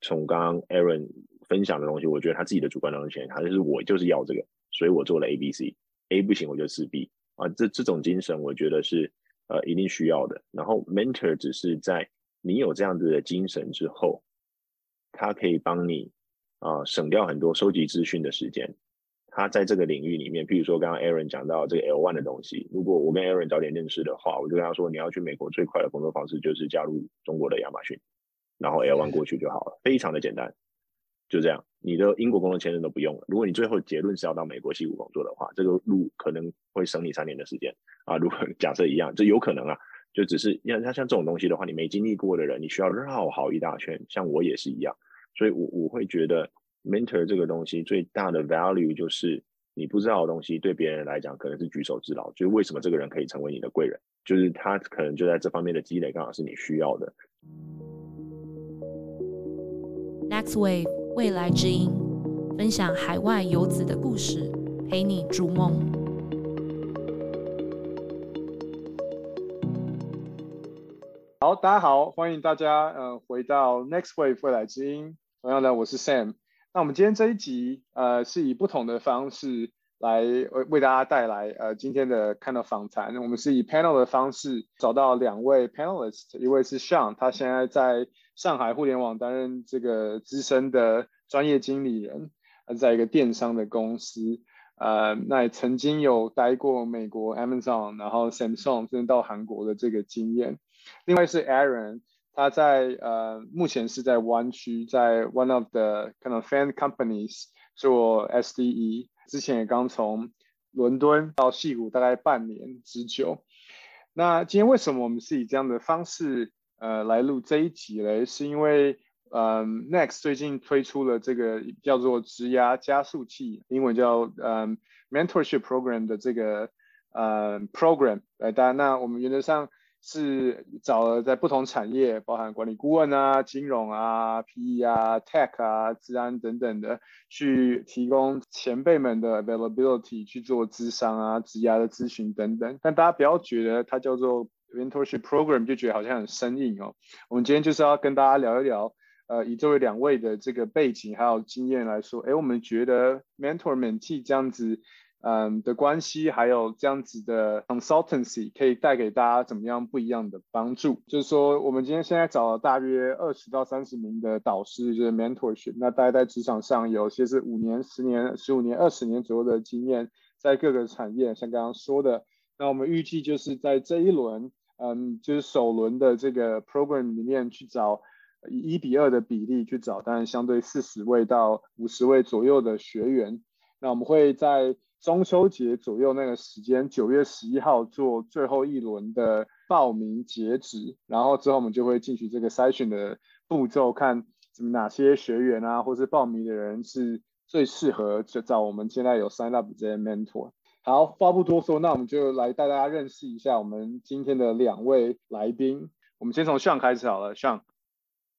[0.00, 1.08] 从刚刚 Aaron
[1.46, 9.12] 分享的东西，我觉得他自己的主观能力强，他就是我就是要这个，所以我做了 A、B、C，A 不行我就四 B 啊，这这种精神我觉得是
[9.48, 10.42] 呃一定需要的。
[10.50, 12.08] 然后 mentor 只是在
[12.40, 14.22] 你有这样子的精神之后，
[15.12, 16.10] 他可以帮你
[16.60, 18.74] 啊省掉很多收集资讯的时间。
[19.32, 27.96] 他在这个领域里面，譬如说刚刚 Aaron 讲到这个 L one 的东西，如果我跟 Aaron 早点认识的话，我就跟他说，你要去美国最快的工作方式就是加入中国的亚马逊，
[28.60, 30.54] 然后 L one 过去就好了，非常的简单，
[31.28, 33.24] 就这样，你的英国工作签证都不用了。
[33.26, 38.16] 如果你最后结论是要到美国西谷工作的话，这个路可能会省你三年的时间啊。
[38.18, 39.76] 如果 假设一样，这有可能啊，
[40.12, 44.96] 就只是像像像这种东西的话，你没经历过的人，你需要绕好一大圈，像我也是一样，
[45.34, 46.48] 所以我我会觉得。
[46.82, 52.32] mentor 这个东西最大的 value 就是你不知道的东西，对别人来讲可能是举手之劳。
[52.32, 57.12] 就是为什么这个人可以成为你的贵人，就是他可能就在这方面的积累刚好是你需要的。
[60.30, 61.90] Next Wave 未来之音，
[62.56, 64.48] 分享海外游子的故事，
[64.88, 65.72] 陪你逐梦。
[71.40, 75.18] 好，大家好，欢迎大家呃回到 Next Wave 未来之音。
[75.42, 76.34] 同样的，我是 Sam。
[76.72, 83.16] 那我们今天这一集，呃，是以不同的方式来为为大家带来呃今天的看到访谈。
[83.16, 88.06] 我们是以 panel 的方式找到两位 panelist，一位是 Sean，他现在在
[88.40, 92.30] 上海互联网担任这个资深的专业经理人，
[92.78, 94.40] 在一个电商的公司，
[94.78, 100.58] 呃，那也曾经有待过美国 Amazon，然后 Samsung，甚至到韩国的这个经验。
[101.04, 102.00] 另外是 Aaron。
[102.32, 110.30] 他在呃，目前是在湾区，在 one of the kind of fan companies 做 SDE，之前也刚从
[110.70, 113.44] 伦敦到戏谷，大概半年之久。
[114.14, 118.26] 那今天为什么我们是以这样的方式呃来录这一集嘞？
[118.26, 118.98] 是因为
[119.30, 126.70] 嗯，Next 最近推出了这个叫做职涯加速器，英文叫嗯 mentorship program 的这个
[127.12, 129.68] 呃 program，呃，当然那我们原则上。
[130.02, 142.78] 是找了在不同产业，包含管理顾问啊、金融啊、PE 啊、Tech 啊、治安等等的，去提供前辈们的 availability 去做咨商啊、职涯的咨询等等。
[142.80, 146.94] 但大家不要觉得它叫做 mentorship program 就觉得好像很生硬哦。
[147.28, 148.94] 我们今天就是要跟大家聊一聊，
[149.26, 154.80] 呃，以这位两位的这个背景还有经验来说，哎，我们觉得 mentor mentee 这样子。
[155.22, 161.02] 嗯的关系，还有这样子的 consultancy 可以带给大家怎么样不一样的帮助？
[161.08, 165.74] 就是说，我们今天现在找了大约二十到三十名的导师，就是 mentorship。
[165.76, 172.24] 那大家在职场上有些是五年、十年、十五年、二十年左右的经验，在各个产业，像刚刚说的。
[172.58, 174.50] 那我们预计就是在这一轮，
[174.82, 178.00] 嗯，就是首轮的这个 program 里面去找
[178.48, 183.42] 以一比二的比例去找，当然相对四十位到五十位左右的学员。
[183.78, 200.52] 那我们会在中秋节左右那个时间，九月十一号做最后一轮的报名截止，然后之后我们就会进行这个筛选的步骤，看什么哪些学员啊，或是报名的人是最适合就找我们现在有 sign up 这些 mentor。
[200.82, 205.90] 好，话不多说，那我们就来带大家认识一下我们今天的两位来宾。
[206.18, 207.62] 我们先从向开始好了，向。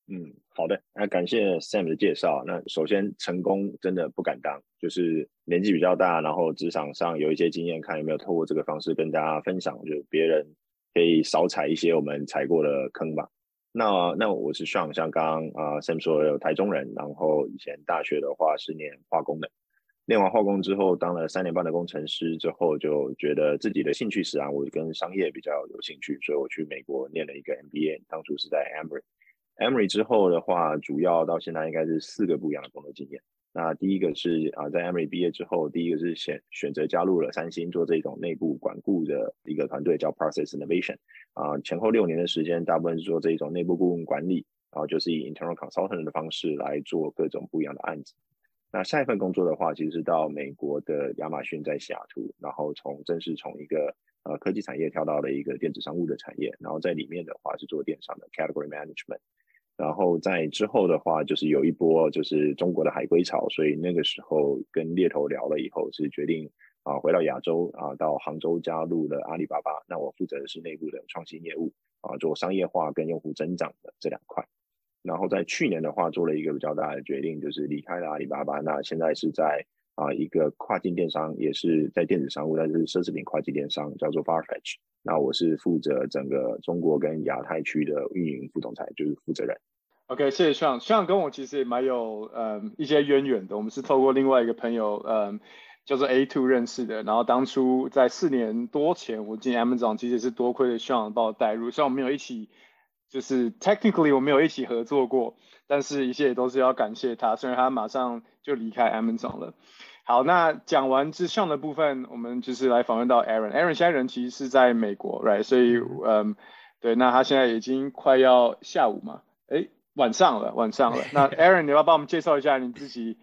[0.07, 2.43] 嗯，好的，那感谢 Sam 的介绍。
[2.45, 10.45] 那首先，成功真的不敢当，就是年纪比较大，然后职场上有一些经验，看有没有透过这个方式跟大家分享，就别人
[10.95, 13.29] 可以少踩一些我们踩过的坑吧。
[13.71, 19.49] 那那我是像像刚刚啊 Sam 说有台中人，然后以前大学的话是念化工的，
[20.11, 29.03] 念完化工之后当了三年半的工程师之后，就觉得自己的兴趣使然，我跟商业比较有兴趣，所以我去美国念了一个 MBA，当初是在 Emory。
[29.55, 33.21] Emory 之后的话，主要到现在应该是四个不一样的工作经验。
[33.53, 40.97] 那第一个是啊，在 Emory 毕业之后，第一个是选选择加入了三星，做这种内部管顾的一个团队，叫 Process Innovation。
[41.35, 48.13] 啊，前后六年的时间，大部分是做这种内部顾问管理，然后就是以 internal consultant 的方式来做各种不一样的案子。
[48.73, 59.19] 那下一份工作的话，其实是到美国的亚马逊在西雅图，然后从正式从一个呃科技产业跳到了一个电子商务的产业，然后在里面的话是做电商的 category management。
[59.77, 66.49] 然后在之后的话，就是有一波就是中国的海归潮，所以那个时候跟猎头聊了以后，是决定
[66.83, 69.71] 啊回到亚洲啊，到杭州加入了阿里巴巴。
[69.87, 74.47] 那我负责的是内部的创新业务啊，做商业化跟用户增长的这两块。
[75.03, 78.59] 然后在去年的话，做了一个比较大的决定，就是离开了阿里巴巴。
[78.59, 79.65] 那现在是在
[79.95, 84.75] 啊一个跨境电商，也是在电子商务，但是奢侈品跨境电商，叫做 Farfetch。
[85.03, 89.57] 那我是负责整个中国跟亚太区的运营副总裁，就是负责人。
[90.07, 95.39] OK，谢谢向向跟我其实也蛮有嗯一些渊源的，我们是透过另外一个朋友嗯
[95.85, 102.49] 叫做 A Two 认识的，然后当初在四年多前我进 M 掌其实是多亏了向把我带入，虽然我们没有一起
[103.11, 105.35] 就是 technically 我们有一起合作过，
[105.67, 109.53] 但是一切也都是要感谢他，虽然他马上就离开 Amazon 了。
[110.03, 113.51] 好，那讲完之上的部分，我们就是来访问到 Aaron。
[113.51, 115.43] Aaron 现在人其实是在美国，right？
[115.43, 116.35] 所以嗯
[116.79, 119.67] 对，那他现在已经快要下午嘛，哎。
[119.95, 121.03] 晚上了，晚上了。
[121.11, 123.17] 那 Aaron，你要帮我们介绍一下你自己？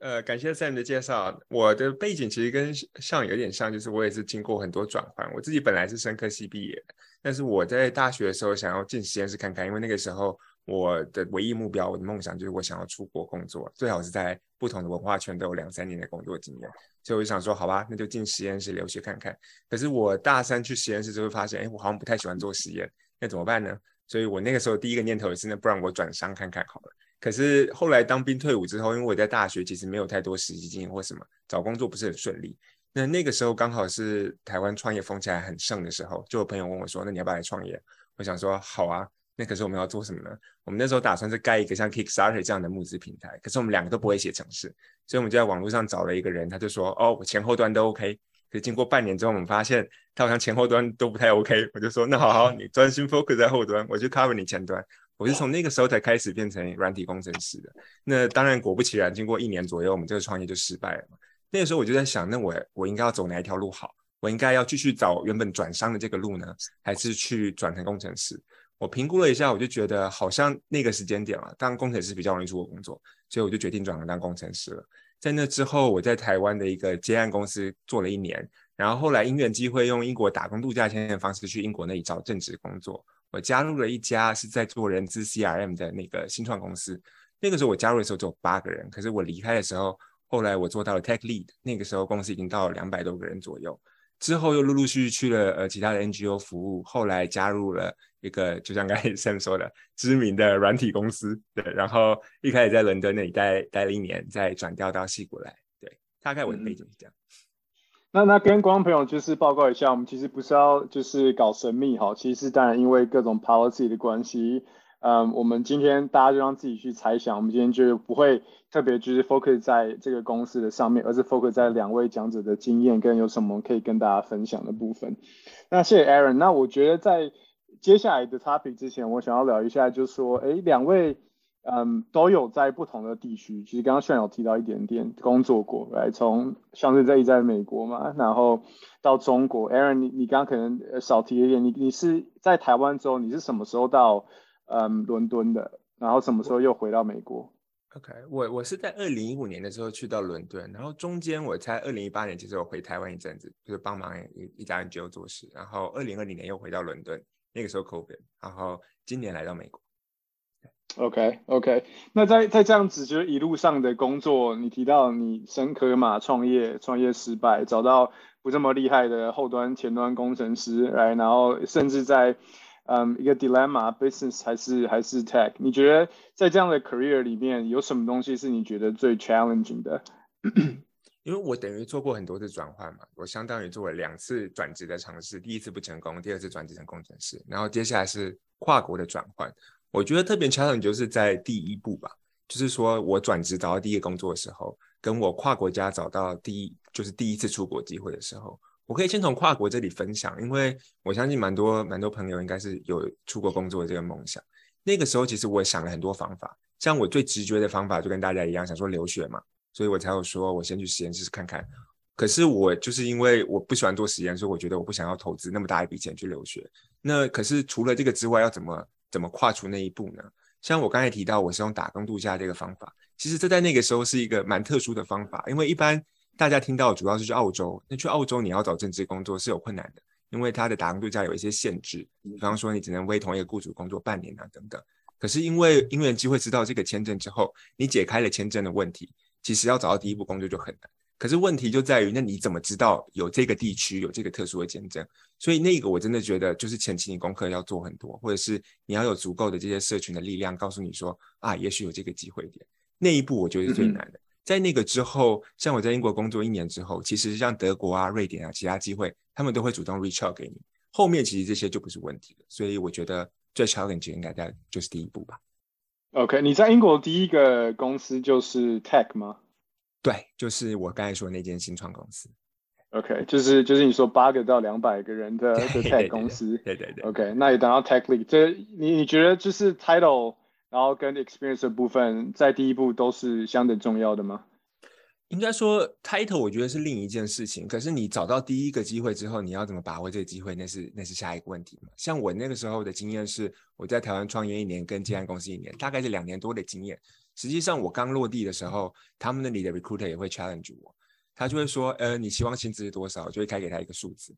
[0.00, 1.38] 呃，感谢 Sam 的介绍。
[1.48, 5.30] 我的背景其实跟像有点像，就是我也是经过很多转换。
[5.34, 6.84] 我自己本来是生科系毕业，
[7.22, 16.70] 但是我在大学的时候想要进实验室看看，因为那个时候我的唯一目标，我的梦想就是我想要出国工作，最好是在不同的文化圈都有两三年的工作经验。
[17.02, 19.36] 所以我就想说，好吧，那就进实验室留学看看。
[19.68, 22.90] 可是我大三去实验室就会发现，哎，我好像不太喜欢做实验，
[23.20, 23.76] 那怎么办呢？
[24.08, 26.92] 所以我那个时候第一个念头也是，那不然我转商看看好了。
[27.20, 32.56] 可是后来当兵退伍之后，因为我在大学其实没有太多实习经验或什么，找工作不是很顺利。
[32.92, 37.80] 那那个时候刚好是台湾创业风起来很盛的时候，就有朋友问我说：“那你要不要来创业？”
[38.16, 39.06] 我想说：“好啊。”
[39.38, 40.30] 那可是我们要做什么呢？
[40.64, 44.74] 我们那时候打算是盖一个像 Kickstarter 这样的募资平台，可是我们两个都不会写程式，
[45.06, 48.18] 所以我们就在网络上找了一个人，他就说：“哦，我前后端都 OK。”
[48.50, 51.68] 可是经过半年之后，我们发现他好像前后端都不太 OK。
[51.74, 54.82] 我就说，那好好，你专心 focus 在后端，我就 cover 你前端。
[55.16, 57.72] 我是从那个时候才开始变成软体工程师的。
[58.04, 61.04] 那当然，果不其然，经过一年左右，我们这个创业就失败了。
[61.50, 63.94] 那个时候我就在想，那我我应该要走哪一条路好？
[64.20, 66.46] 我应该要继续找原本转商的这个路呢，
[66.82, 68.40] 还是去转成工程师？
[68.78, 74.86] 我评估了一下，我就觉得好像那个时间点了，当工程师比较容易出国工作，所以我就决定转行当工程师了。
[75.18, 78.46] 在那之后，我在台湾的一个接案公司做了一年，
[78.76, 83.02] 然后后来因缘机会用英国打工度假签的方式去英国那里找正职工作。
[83.36, 86.98] 我加入了一家是在做人资 CRM 的那个新创公司。
[87.38, 91.46] 那个时候我加入的时候只有八个人，可是我离开的时候，后来我做到了 Tech Lead。
[91.60, 93.78] 那个时候公司已经到了两百多个人左右。
[94.18, 107.12] 之后又陆陆续续去了呃其他的 NGO 服务，后来加入了一个就像刚才 Sam 说的知名的软体公司，对，然后一开始在伦敦那里待待了一年，再转调到西谷来，对，大概我的背景是这样。
[108.16, 114.64] 那那跟观众朋友就是报告一下，我们其实不是要就是搞神秘哈，其实当然因为各种 policy 的关系。
[115.00, 118.42] 嗯，我们今天大家就让自己去猜想，我们今天就不会
[118.72, 125.18] 特别就是 focus 在这个公司的上面，而是 focus 在两位讲者的经验跟有什么可以跟大家分享的部分。
[125.70, 126.38] 那谢谢 Aaron。
[126.38, 127.32] 那我觉得在
[127.82, 131.18] 接下来的 topic 之前，我想要聊一下，就是说，哎，两位
[131.66, 138.62] 嗯都有在不同的地区，其实刚刚炫有提到一点点工作过，来从像是在在美国嘛，然后
[139.02, 139.70] 到中国。
[139.70, 144.26] Aaron，你你刚刚可能少提一点，你你是在台湾之后，你是什么时候到？
[144.68, 147.54] 嗯，伦敦的，然后什么时候又回到美国
[147.94, 157.22] ？OK，我我是在二零一五年的时候去到伦敦，然后中间我在二零一八年其实我回台湾一阵子，就是帮忙一一家 NGO 做事，然后二零二零年又回到伦敦，
[157.52, 159.80] 那个时候 COVID，然后今年来到美国。
[160.96, 168.12] OK OK，那在在这样子就是一路上的工作，你提到你深科嘛创业创业失败，找到
[168.42, 172.36] 不这么厉害的后端前端工程师来，然后甚至在。
[172.88, 175.54] 嗯，一个 dilemma，business 还是还是 tech？
[175.58, 180.00] 你觉得在这样的 career 里面有什么东西是你觉得最 challenging 的？
[181.24, 189.52] 因为我等于做过很多次转换嘛，我相当于做了两次转职的尝试，第一次不成功，第二次转职成工程师，然后接下来是跨国的转换。
[189.96, 192.10] 我觉得特别 challenge 就是在第一步吧，
[192.46, 198.60] 就是说我转职找到第一个工作的时候，跟我跨国家找到第一就是第一次出国机会的时候。
[198.84, 204.40] 我可以先从跨国这里分享，因为我相信蛮多蛮多朋友应该是有出国工作的这个梦想。
[204.84, 209.40] 那个时候其实我想了很多方法，像我最直觉的方法就跟大家一样，想说留学嘛，
[209.72, 211.66] 所以我才有说我先去实验室看看。
[212.14, 216.70] 可是我就是因为我不喜欢做实验，所以我觉得我不想要投资那么大一笔钱去留学。
[217.00, 220.22] 那可是除了这个之外，要怎么怎么跨出那一步呢？
[220.62, 226.02] 像我刚才提到，我是用打工度假这个方法，其实这在那个时候是一个蛮特殊的方法，因为一般。
[226.38, 234.78] 大家听到主要是去澳洲，那去澳洲你要找正职工作是有困难的，因为他的打工度假有一些限制，比方说你只能为同一个雇主工作半年啊等等。
[235.18, 239.10] 可是因为因缘机会知道这个签证之后，你解开了签证的问题，
[239.42, 240.90] 其实要找到第一步工作就很难。
[241.18, 245.06] 可是问题就在于，那你怎么知道有这个地区有这个特殊的签证？
[245.38, 252.64] 所以那个我真的觉得就是前期你功课要做很多，或者是你要有足够的这些社群的力量，告诉你说啊，也许有这个机会点。
[252.98, 254.20] 那一步我觉得是最难的。
[254.44, 260.60] 在那个之后，像我在英国工作一年之后，其实像德国啊、瑞典啊，其他机会他们都会主动 reach out 给你。
[260.92, 265.40] 后面其实这些就不是问题了，所以我觉得最 challenge 应该在就是第一步吧。
[266.12, 269.38] OK，你在英国第一个公司就是 Tech 吗？
[270.02, 272.28] 对，就是我刚才说那间新创公司。
[272.90, 276.56] OK，就是就是你说八个到两百个人的的 Tech 公司。
[276.64, 277.04] 对对对。
[277.04, 280.36] OK，那你等到 Tech Lead，这你你觉得就是 Title，
[280.70, 284.44] 然后跟 Experience 的部分，在第一步都是相对重要的吗？
[285.28, 287.66] 应该说，title 我觉得是另一件事情。
[287.66, 291.88] 可是你找到第一个机会之后，你要怎么把握这个机会，那是那是下一个问题嘛。
[291.96, 296.96] 像我那个时候的经验是，我在台湾创业一年，跟接案公司一年，大概是两年多的经验。
[297.36, 300.92] 实际上我刚落地的时候，他们那里的 recruiter 也会 challenge 我，
[301.34, 303.30] 他就会说，呃，你希望薪资是多少？
[303.30, 304.34] 就会开给他一个数字，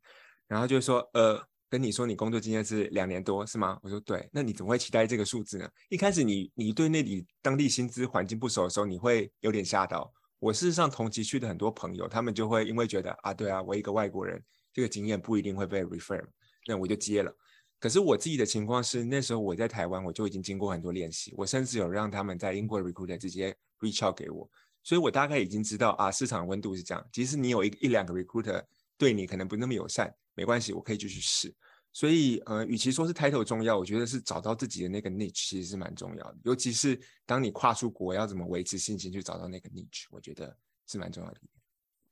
[0.47, 1.41] 然后就会说，呃，
[1.71, 3.79] 跟你说你工作经验是两年多是吗？
[3.83, 5.69] 我说对，那你怎么会期待这个数字呢？
[5.89, 10.13] 一开始你你对那里当地薪资环境不熟的时候，你会有点吓到。
[10.41, 16.25] 我事实上同期去的很多朋友，他们就会因为觉得啊，对啊，我一个外国人，这个经验不一定会被 refer，
[16.67, 17.33] 那我就接了。
[17.79, 24.51] 可是我自己的情况是，那时候我在台湾，我就已经经过很多练习，我甚至有让他们在英国 recruiter 直接 reach out 给我，
[24.83, 27.09] 所以我大概已经知道啊，市场温度是这样。
[27.13, 28.63] 即使你有一一两个 recruiter
[28.97, 31.55] 对你可能不那么友善，没关系，我可以继续试。
[31.91, 36.37] 所以，呃，与其说是 title 重要，我觉得是找到自己的那个 niche 其实是蛮重要的。
[36.45, 40.55] 尤其是当你跨出国，要怎么维持信心去找到那个 niche，我觉得
[40.87, 41.41] 是蛮重要的。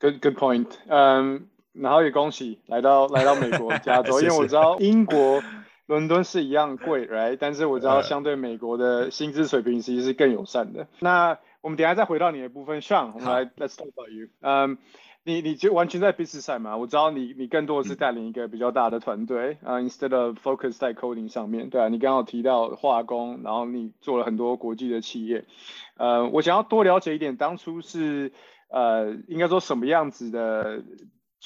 [0.00, 0.72] Good good point。
[0.88, 1.48] 嗯，
[1.80, 5.42] 然后也恭喜来到来到美国加 州，因为我知道英国
[5.86, 7.36] 伦敦是一样贵，right？
[7.40, 10.86] 但是我知道相对美国的薪资水平其实是更友善的。
[11.00, 14.28] 那我们等下再回到你的部分上，我们来 Let's talk about you。
[14.40, 14.78] 嗯。
[15.28, 16.76] 你你就完全在 business 上嘛？
[16.76, 25.44] 我知道你你更多的是带领一个比较大的团队啊，instead of focus 在 coding 上面，对啊，你刚好提到化工，然后你做了很多国际的企业，
[25.96, 28.30] 呃，我想要多了解一点，当初是
[28.70, 30.84] 呃，应该说什么样子的，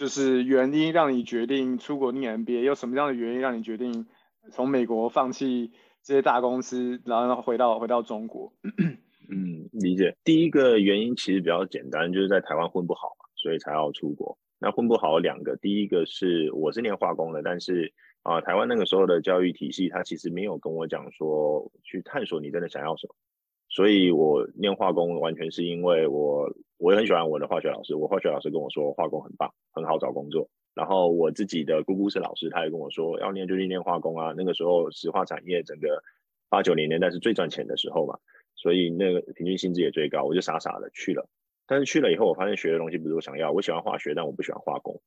[0.01, 4.07] 就是原因让你决定出国念 MBA，有什么样的原因让你决定
[4.51, 8.51] 从美国放弃这些大公司，然后回到回到中国？
[9.31, 10.17] 嗯，理解。
[10.25, 13.11] 第一个原因其实比较简单，就是在台湾混不好。
[13.37, 14.39] 所以才要出国。
[14.59, 17.93] 那混不好两个，第一个是我是念化工的，但是
[18.23, 23.15] 啊，台湾那个时候的教育体系，它其实没有跟我讲说去探索你真的想要什么。
[23.71, 30.49] 所以我念化工完全是因为我我也很喜欢我的化学老师，我化学老师跟我说化工很棒，很好找工作。
[30.75, 34.35] 然后我自己的姑姑是老师，他也跟我说要念就去念化工啊。
[34.37, 36.03] 那个时候石化产业整个
[36.49, 38.19] 八九零年代是最赚钱的时候嘛，
[38.57, 41.29] 所以那个平均薪资也最高，我就傻傻的去了。
[41.67, 43.53] 但是去了以后，我发现学的东西不是我想要。
[43.53, 45.01] 我喜欢化学，但我不喜欢化工。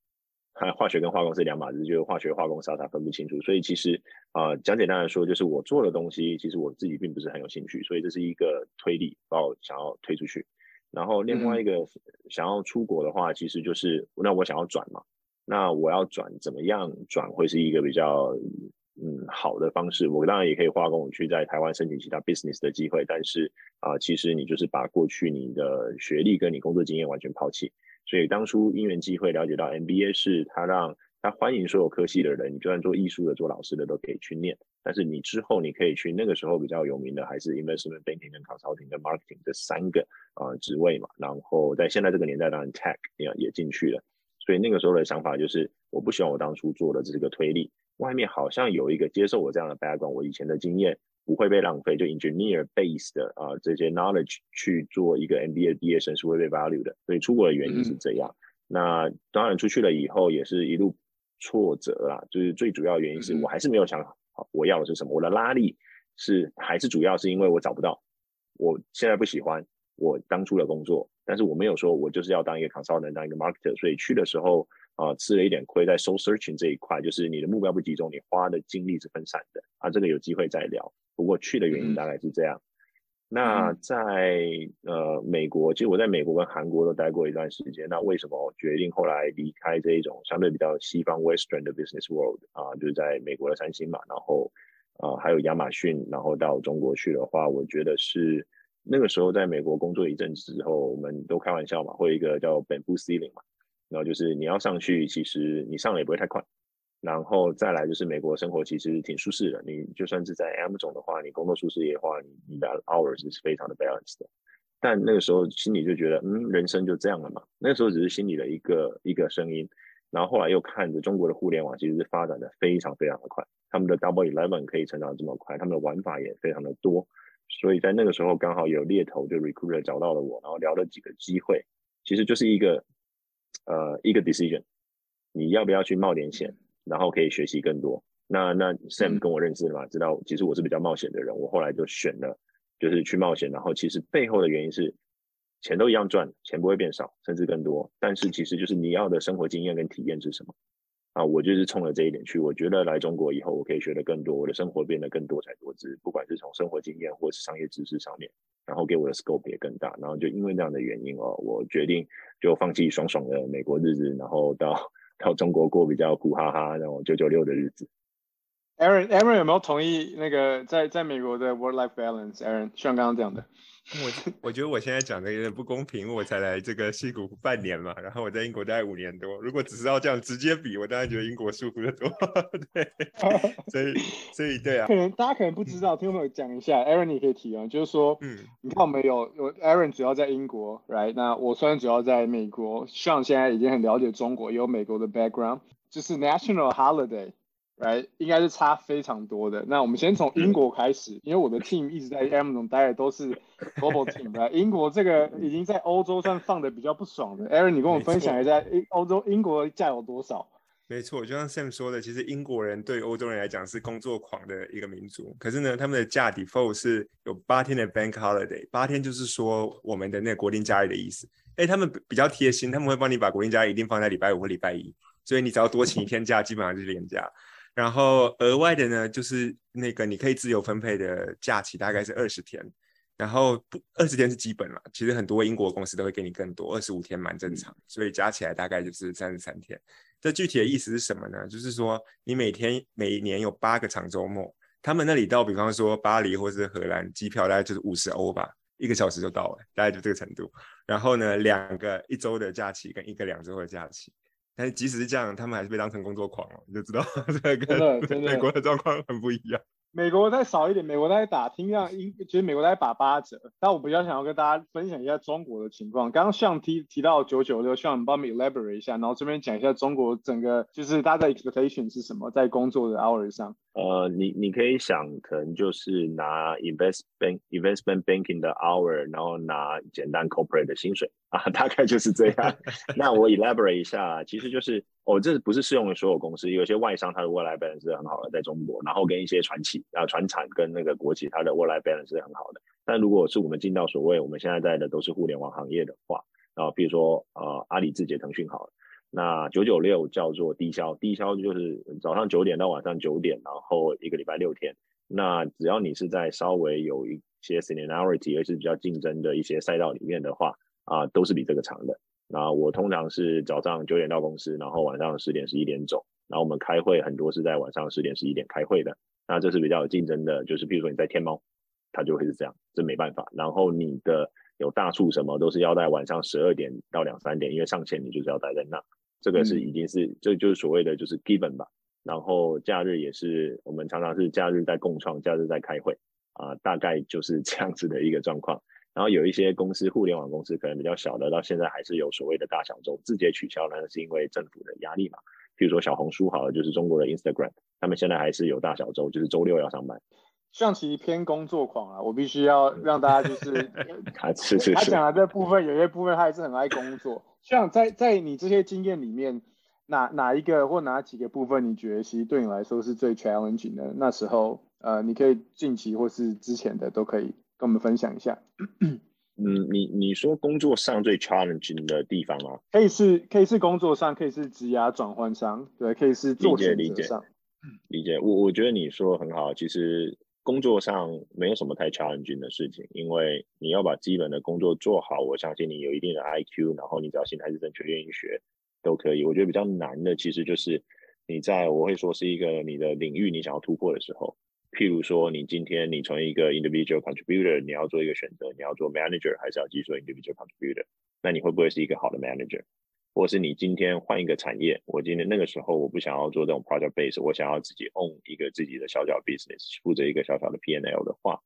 [0.77, 3.41] 化学跟化工是两码子，就是化学、化工傻傻分不清楚。
[3.41, 7.81] 所以其实啊，讲简单来说，就是我做的东西，其实我自己并不是很有兴趣。
[7.83, 10.45] 所以这是一个推力，把我想要推出去。
[10.91, 11.86] 然后另外一个
[12.29, 15.01] 想要出国的话，其实就是那我想要转嘛。
[15.45, 18.36] 那我要转怎么样转会是一个比较。
[18.95, 27.72] 嗯，好的方式，我当然也可以化工去在台湾申请其他 business 的机会，但是啊，其实你就是把过去你的学历跟你工作经验完全抛弃。
[28.05, 34.57] 所以当初因缘机会了解到 MBA 是他让他欢迎所有科系的人，你就算做艺术的、做老师的都可以去念。
[34.83, 41.07] 但是你之后你可以去那个时候比较有名的还是 investment banking、跟 consulting、跟 marketing 这三个啊职位嘛。
[41.17, 44.03] 然后在现在这个年代，当然 tech 也也进去了。
[44.45, 47.72] 所以那个时候的想法就是，我不希望我当初做的这个推力。
[47.98, 58.36] 外面好像有一个接受我这样的 background，我以前的经验不会被浪费，就 engineer base 的啊这些 knowledge 去做一个 MBA 毕业生是会被 value 的，所以出国的原因是这样。
[58.68, 60.96] 那当然出去了以后也是一路
[61.39, 65.77] 挫折啦，就是最主要原因是我还是没有想好我要的是什么，我的拉力
[66.18, 68.01] 是还是主要是因为我找不到，
[68.58, 69.65] 我现在不喜欢
[69.96, 74.68] 我当初的工作，但是我没有说我就是要当一个 consultant，当一个 marketer，所以去的时候。
[74.96, 79.89] 啊，吃了一点亏在 soul searching 这一块，就是你的目标不集中，你花的精力是分散的啊。
[79.89, 80.94] 这个有机会再聊。
[81.15, 82.62] 不过去的原因大概是这样。
[83.29, 84.48] 那在
[84.84, 87.88] 呃美国，其实我在美国跟韩国都待过一段时间。
[87.89, 92.75] 那为什么决定后来离开这一种相对比较西方 western 的 business world 啊？
[92.75, 94.51] 就是在美国的三星嘛，然后
[95.00, 98.46] 啊还有亚马逊，然后到中国去的话，我觉得是
[98.84, 103.41] 那个时候在美国工作一阵子之后，我们都开玩笑嘛，会有一个叫本部 ceiling 嘛。
[103.89, 106.43] 然后就是你要上去，其实你上了也不会太快。
[107.03, 114.29] 然后再来就是美国生活其实挺舒适的，你就算是在 M 总的话，你工作舒适的话，你你的 hours 是非常的 balanced 的。
[114.79, 117.43] 但那个时候心里就觉得，嗯，人生就这样了嘛。
[117.60, 119.69] 那个时候只是心里的一个一个声音。
[120.12, 127.05] 然后后来又看着中国的互联网其实是发展的非常非常的快，他们的 Double Eleven 可以成长这么快，他们的玩法也非常的多。
[127.50, 131.65] 所以在那个时候刚好有猎头就 recruiter 找到了我，然后聊了几个机会，
[132.05, 132.86] 其实就是一个。
[133.65, 134.63] 呃，一个 decision，
[135.31, 136.53] 你要不要去冒点险，
[136.86, 138.04] 然后可以学习更多？
[138.28, 142.40] 那那 Sam 跟我认识了嘛，知道其实我是比较冒险的人，我后来就选了，
[142.80, 144.96] 就是去冒险，然后其实背后的原因是
[145.62, 147.92] 钱都一样赚，钱不会变少，甚至更多。
[148.00, 150.56] 但是其实就是你要的生活经验跟体验是什么
[151.13, 151.24] 啊？
[151.24, 152.40] 我就是冲了这一点去。
[152.40, 158.32] 我觉得来中国以后，我可以学的更多，我的生活变得更多彩多姿，不管是从生活经验或是商业知识上面，
[158.66, 159.96] 然后给我的 scope 也更大。
[160.02, 162.08] 然后就因为那样的原因哦，我决定
[162.42, 164.92] 就放弃爽爽的美国日子，然后到
[165.24, 167.88] 到中国过比较苦哈哈那种九九六的日子。
[168.77, 173.46] Aaron，Aaron 有没有同意那个在在美国的 work-life balance？Aaron 像刚刚讲的，
[174.03, 179.38] 我我觉得我现在讲的有点不公平，我才来这个西谷半年嘛，然后我在英国待五年多。
[179.42, 182.10] 如果只是要这样直接比，我当然觉得英国舒服的多。
[182.74, 182.92] 对，
[183.68, 183.94] 所以
[184.34, 191.13] 所以对啊，可能大家可能不知道，听我讲一下，Aaron 你可以提啊，就是说，嗯，你看我们有有 Aaron 主要在英国，right？
[191.15, 195.60] 那我虽然主要在美国，像现在已经很了解中国，有美国的 background，
[195.92, 197.34] 就是 national holiday。
[197.77, 199.65] 来，应该是差非常多的。
[199.68, 203.32] 那我们先从英国开始，因为我的 team 一直在 Amazon 待的都是
[203.77, 204.34] global team。
[204.38, 207.50] 来，英国这个已经在欧洲算放的比较不爽的。
[207.50, 210.48] Aaron，你跟我分享一下，英欧洲英国假有多少？
[210.88, 215.36] 没错，就像 Sam 说的，其实英国人对欧洲人来讲是工作狂的一个民族。
[215.39, 221.27] 可是呢，他们的假 default 是有八天的 bank holiday，八天就是说我们的那个国定假日的意思。
[221.56, 224.94] 哎，他们比较贴心，他们会帮你把国定假日一定放在礼拜五或礼拜一，
[225.25, 227.27] 所以你只要多请一天假，基本上就是连假。
[227.75, 232.63] 然后额外的呢，就是那个你可以自由分配的假期大概是二十天，
[233.18, 239.80] 然后不二十天是基本了，其实很多英国公司都会给你更多，二十五天蛮正常，所以加起来大概就是三十三天。
[240.22, 241.48] 这具体的意思是什么呢？
[241.48, 250.51] 就是说你每天每年有八个长周末，他们那里到比方说巴黎或是荷兰，机票大概就是五十欧吧，一个小时就到了，大概就这个程度。
[250.86, 254.13] 然后呢，两个一周的假期跟一个两周的假期。
[254.55, 257.03] 但是即使是这样，他们还是被当成工作狂了，你就知道
[257.41, 259.62] 这个跟美国的状况很不一样。
[259.96, 263.40] 美国再少一点，美国在打听让英，其实美国在打八折。
[263.60, 266.12] 但我比较想要跟大家分享一下中国的情况。
[266.12, 273.56] 刚刚像提提到九九六，希望你帮我们 elaborate 一下，然后这边讲一下中国整个就是大家的 expectation 是什么，在工作的 hours 上。
[273.74, 282.56] 呃，你你可以想，可能就是拿 investment investment banking 的 hour，然后拿简单 corporate 的薪水啊，大概就是这样。
[282.98, 292.61] 那我 elaborate 一下，其实就是哦，这不是适用于所有公司，有些外商它的 work life balance 是很好的，在中国，然后跟一些传企啊、传产跟那个国企，它的 work life balance 是很好的。
[292.85, 296.24] 但如果是我们进到所谓我们现在在的都是互联网行业的话，
[296.55, 298.74] 然后比如说呃阿里、字节、腾讯好了。
[299.16, 304.75] 那九九六叫做低消，低消就是早上九点到晚上九点，然后一个礼拜六天。
[305.07, 310.53] 那只要你是在稍微有一些 seniority，而是比较竞争的一些赛道里面的话，
[310.85, 312.00] 啊，都是比这个长的。
[312.33, 316.03] 那我通常是早上九点到公司，然后晚上十点十一点走。
[316.27, 318.98] 然后我们开会很多是在晚上十点十一点开会的。
[319.27, 321.43] 那这是比较有竞争的，就是比如说你在天猫，
[321.91, 323.27] 它就会是这样，这没办法。
[323.33, 328.81] 然后你的有大促什么都是要在晚上十二点到两三点，因为上线你就是要待在那。
[329.22, 331.67] 这个是已经是，这就是所谓的就是 given 吧。
[332.01, 336.00] 然后假日也是，我们常常是假日在共创，假日在开会
[336.33, 338.63] 啊，大概就是这样子的一个状况。
[338.94, 345.18] 然后有一些公司，互联网公司可能比较小的，到现在还是有所谓的大小周，字节取消呢，是因为政府的压力嘛。
[345.56, 350.01] 比如说小红书好了，就是中国的 Instagram，他们现在还是有大小周，就是周六要上班。
[350.51, 353.72] 象棋偏工作狂啊，我必须要让大家就是
[354.14, 357.24] 他是是他讲的这部分，有些部分他还是很爱工作。
[357.42, 359.42] 像在在你这些经验里面，
[359.88, 363.94] 哪哪一个或哪几个部分，你觉得其实对你来说是最 challenging 的？
[363.96, 368.38] 那时候，呃，你可以近期或是之前的都可以跟我们分享一下。
[368.82, 369.00] 嗯，
[369.72, 372.60] 你你说工作上最 challenging 的地方吗？
[372.74, 377.24] 可以是可以是工作上，可以是职涯转换上，对，可以是做选择上。
[377.88, 380.18] 理解，我我觉得你说的很好，其实。
[380.46, 388.42] 工作上没有什么太 challenging 的事情，因为你要把基本的工作做好，我相信你有一定的 IQ，然后你只要心态是正确，愿意学
[388.82, 389.24] 都可以。
[389.24, 390.84] 我觉得比较难的其实就是
[391.26, 394.36] 你在我会说是一个你的领域你想要突破的时候，
[394.74, 400.83] 譬如说你今天你从一个 individual contributor 你要做一个选择，你要做 manager 还是要继续做 individual contributor，
[401.22, 402.64] 那你会不会是一个好的 manager？
[403.14, 411.40] 或是你今天换一个产业，我今天那个时候我不想要做这种 project base，我想要自己 own 一个自己的小小 business，负责一个小小的 P N L 的话，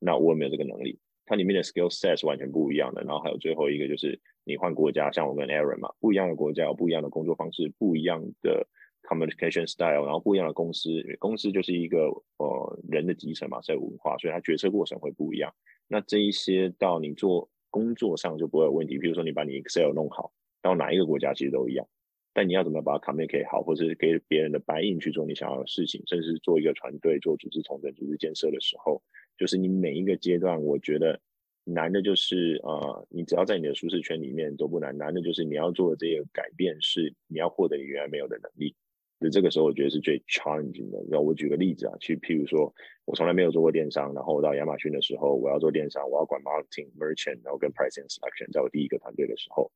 [0.00, 0.98] 那我有没有这个能力？
[1.24, 3.02] 它里面的 skill set 是完全不一样的。
[3.02, 8.66] 然后还有最后一个就是你换国家，像我跟 Aaron 嘛，不一样的国家有不一样的工作方式，不一样的
[9.02, 10.88] communication style，然后不一样的公司，
[11.18, 12.06] 公司就是一个
[12.38, 15.54] 呃人的集成嘛，在文化，所以它决策过程会不一样。
[15.88, 18.98] 那这一些到你做工作上就不会有问题。
[18.98, 20.32] 比如说你把你 Excel 弄好。
[20.64, 21.84] 到哪一个国家其实都一样，
[22.32, 29.02] 但你要怎么把它 communicate 好，或者是给别人的白印去做你想要的事情，甚至是做一个团队做组织重整、组织建设的时候，
[29.36, 31.18] 就是你每一个阶段，我觉得
[31.64, 38.76] 难的就是呃，你只要在你的舒适圈里面都不难，难的就是你要做的这个改变是你要获得你原来没有的能力。
[39.22, 40.98] 就这个时候，我觉得是最 challenging 的。
[41.08, 49.70] 然后我举个例子啊，去譬如说，我从来没有做过电商，然后我到亚马逊的时候，我要做电商，我要管 marketing、merchant，然后跟 pricing selection，在我第一个团队的时候，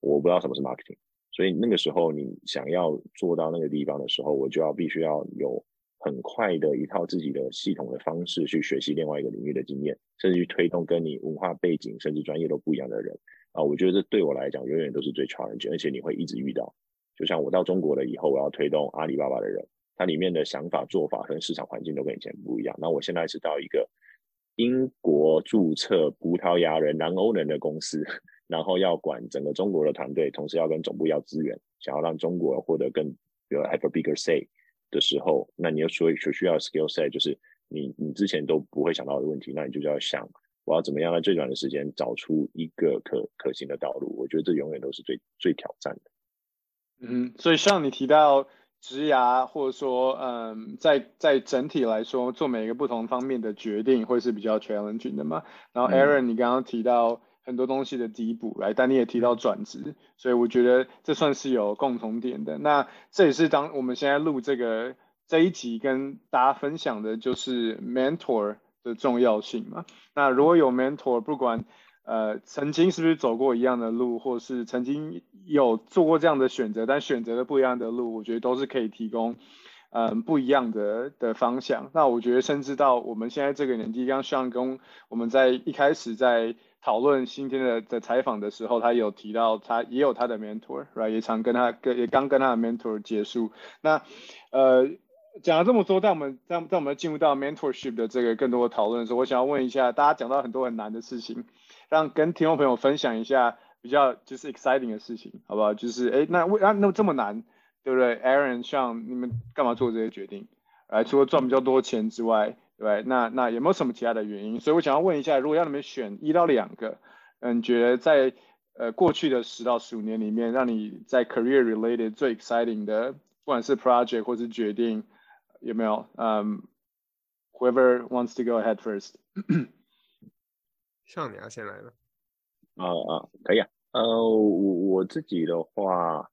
[0.00, 0.98] 我不知道什么是 marketing，
[1.32, 5.64] 所以那个时候你想要做到那个地方的时候，我就要必须要有
[5.98, 13.18] 很快的一套自己的系统的方式去学习另外一个领域的经验，甚至去推动跟你文化背景甚至专业都不一样的人
[13.52, 16.74] 啊，我觉得这对我来讲永远都是最 challenging，而且你会一直遇到。
[17.18, 22.76] 就像我到中国了以后，我要推动阿里巴巴的人，它里面的想法做法跟市场环境都跟以前不一样。
[22.78, 23.88] 那我现在是到一个
[24.54, 28.04] 英国注册葡萄牙人、南欧人的公司，
[28.46, 33.10] 然后要管整个中国的团队，同时要跟总部要资源，想要让中国获得更
[33.48, 34.46] 比如 have a bigger say
[34.90, 37.36] 的时候，那你要所以所需要 skill set 就是
[37.68, 40.28] 你你之前都不会想到的问题，那你就要想
[40.64, 44.14] 我要怎么样在最短的时间找出一个可可行的道路。
[44.16, 46.10] 我觉得这永远都是最最挑战的。
[47.00, 48.46] 嗯，所以像你提到
[48.80, 55.42] 职涯，或者说，嗯，在在整体来说，做每一个不同方面的决定，会是比较 challenging 的嘛。
[55.72, 62.58] 然后，Aaron，你刚刚提到很多东西的第一步，来，但你也提到转职，所以我觉得这算是有共同点的。
[62.58, 64.94] 那这也是当我们现在录这个
[65.26, 69.84] 这一集跟大家分享的，就是 mentor 的重要性嘛。
[70.14, 71.64] 那如果有 mentor，不管
[72.08, 79.36] 呃，曾经是不是走过一样的路，或是曾经有做过这样的选择，但选择了不一样的路，我觉得都是可以提供
[79.90, 81.90] 嗯不一样的的方向。
[81.92, 84.78] 那我觉得，甚至到我们现在这个年纪，刚像跟
[85.10, 91.10] 我们在一开始在讨论今天的的采访的时候，他有提到他也有他的 mentor，right？
[91.10, 93.52] 也常跟他跟也刚跟他的 mentor 结束。
[93.82, 94.00] 那
[94.50, 94.88] 呃
[95.42, 101.44] 讲了这么多，但我们在在我们进入到 mentorship 的这个更多的讨论的时候，我想要问一下，大家讲到很多很难的事情。
[101.88, 105.74] 让跟听众朋友分享一下比较就是 exciting 的事情，好不好？
[105.74, 107.42] 就是哎，那为啊那这么难，
[107.82, 110.48] 对不对？Aaron，像你们干嘛做这些决定？
[110.88, 113.02] 来，除了赚比较多钱之外，对不对？
[113.06, 114.60] 那那有没有什么其他的原因？
[114.60, 116.98] 所以我想要问一下，如果要你们选一到两个，
[117.40, 118.32] 嗯，觉得在
[118.74, 125.04] 呃过去的十到十五年里面，让你在 career related 最 exciting 的，不管是 project 或是决定，
[125.60, 126.06] 有没有？
[126.16, 126.62] 嗯
[127.52, 129.14] ，whoever wants to go ahead first。
[131.08, 131.90] 像你要先来了，
[132.76, 133.66] 啊啊，可以啊。
[133.92, 136.30] 呃，我我自己的话，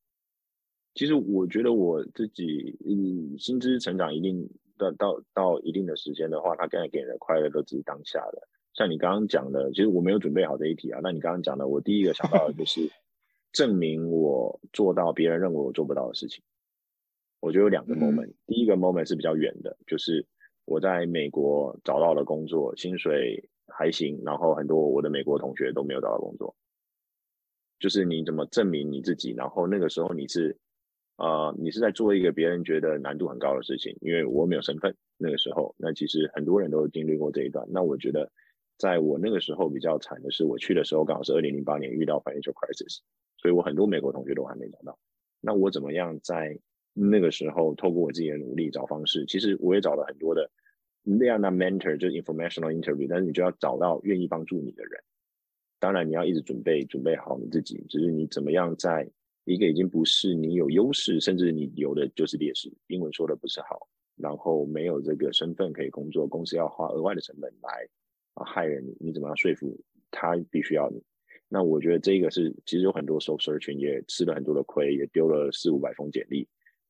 [0.93, 8.49] 其实我觉得我自己，嗯，薪资成长一定到到到一定的时间的话，他刚才给人的快乐都只是当下的。
[8.73, 10.99] 像你刚刚讲的，其实我没有准备好这一题啊。
[11.01, 12.81] 那你刚刚讲的，我第一个想到的就是
[13.53, 16.43] 证明我做到别人认为我做不到的事情。
[17.39, 20.27] 我觉得有两个 moment，第一个 moment 是比较远的，就是
[20.65, 23.49] 我在美国找到了工作，薪水。
[23.67, 26.55] 还行，然后很多我的美国同学都没有找到工作，
[27.79, 29.33] 就是你怎么证明你自己？
[29.33, 30.57] 然后那个时候你是，
[31.17, 34.95] 呃，你是在做一个别人觉得难度很高的事情，因为我没有身份。
[35.17, 37.65] 那个时候，那其实很多人都经历过这一段。
[37.69, 38.29] 那我觉得，
[38.77, 42.99] 在我那个时候比较惨的是，我去的时候刚好是二零零八年遇到 financial crisis，
[43.37, 44.99] 所以我很多美国同学都还没找到。
[45.39, 46.59] 那我怎么样在
[46.93, 49.25] 那个时候透过我自己的努力找方式？
[49.25, 50.51] 其实我也找了很多的。
[51.05, 54.99] 那样的 mentor 就是 informational interview，但是你就要找到愿意帮助你的人。
[55.79, 57.83] 当然，你要一直准备，准备好你自己。
[57.87, 59.07] 只是你怎么样在
[59.43, 67.87] 一个已经不是你有优势，甚至你有的就是劣势，英文说的不是好，然后没有这个身份可以工作，公司要花额外的成本来
[68.33, 71.03] 啊害人你，怎么样说服他必须要你？
[71.47, 76.47] 那我觉得这个是其实有很多 s o u r c h 也吃了很多的亏，也丢了四五百封简历。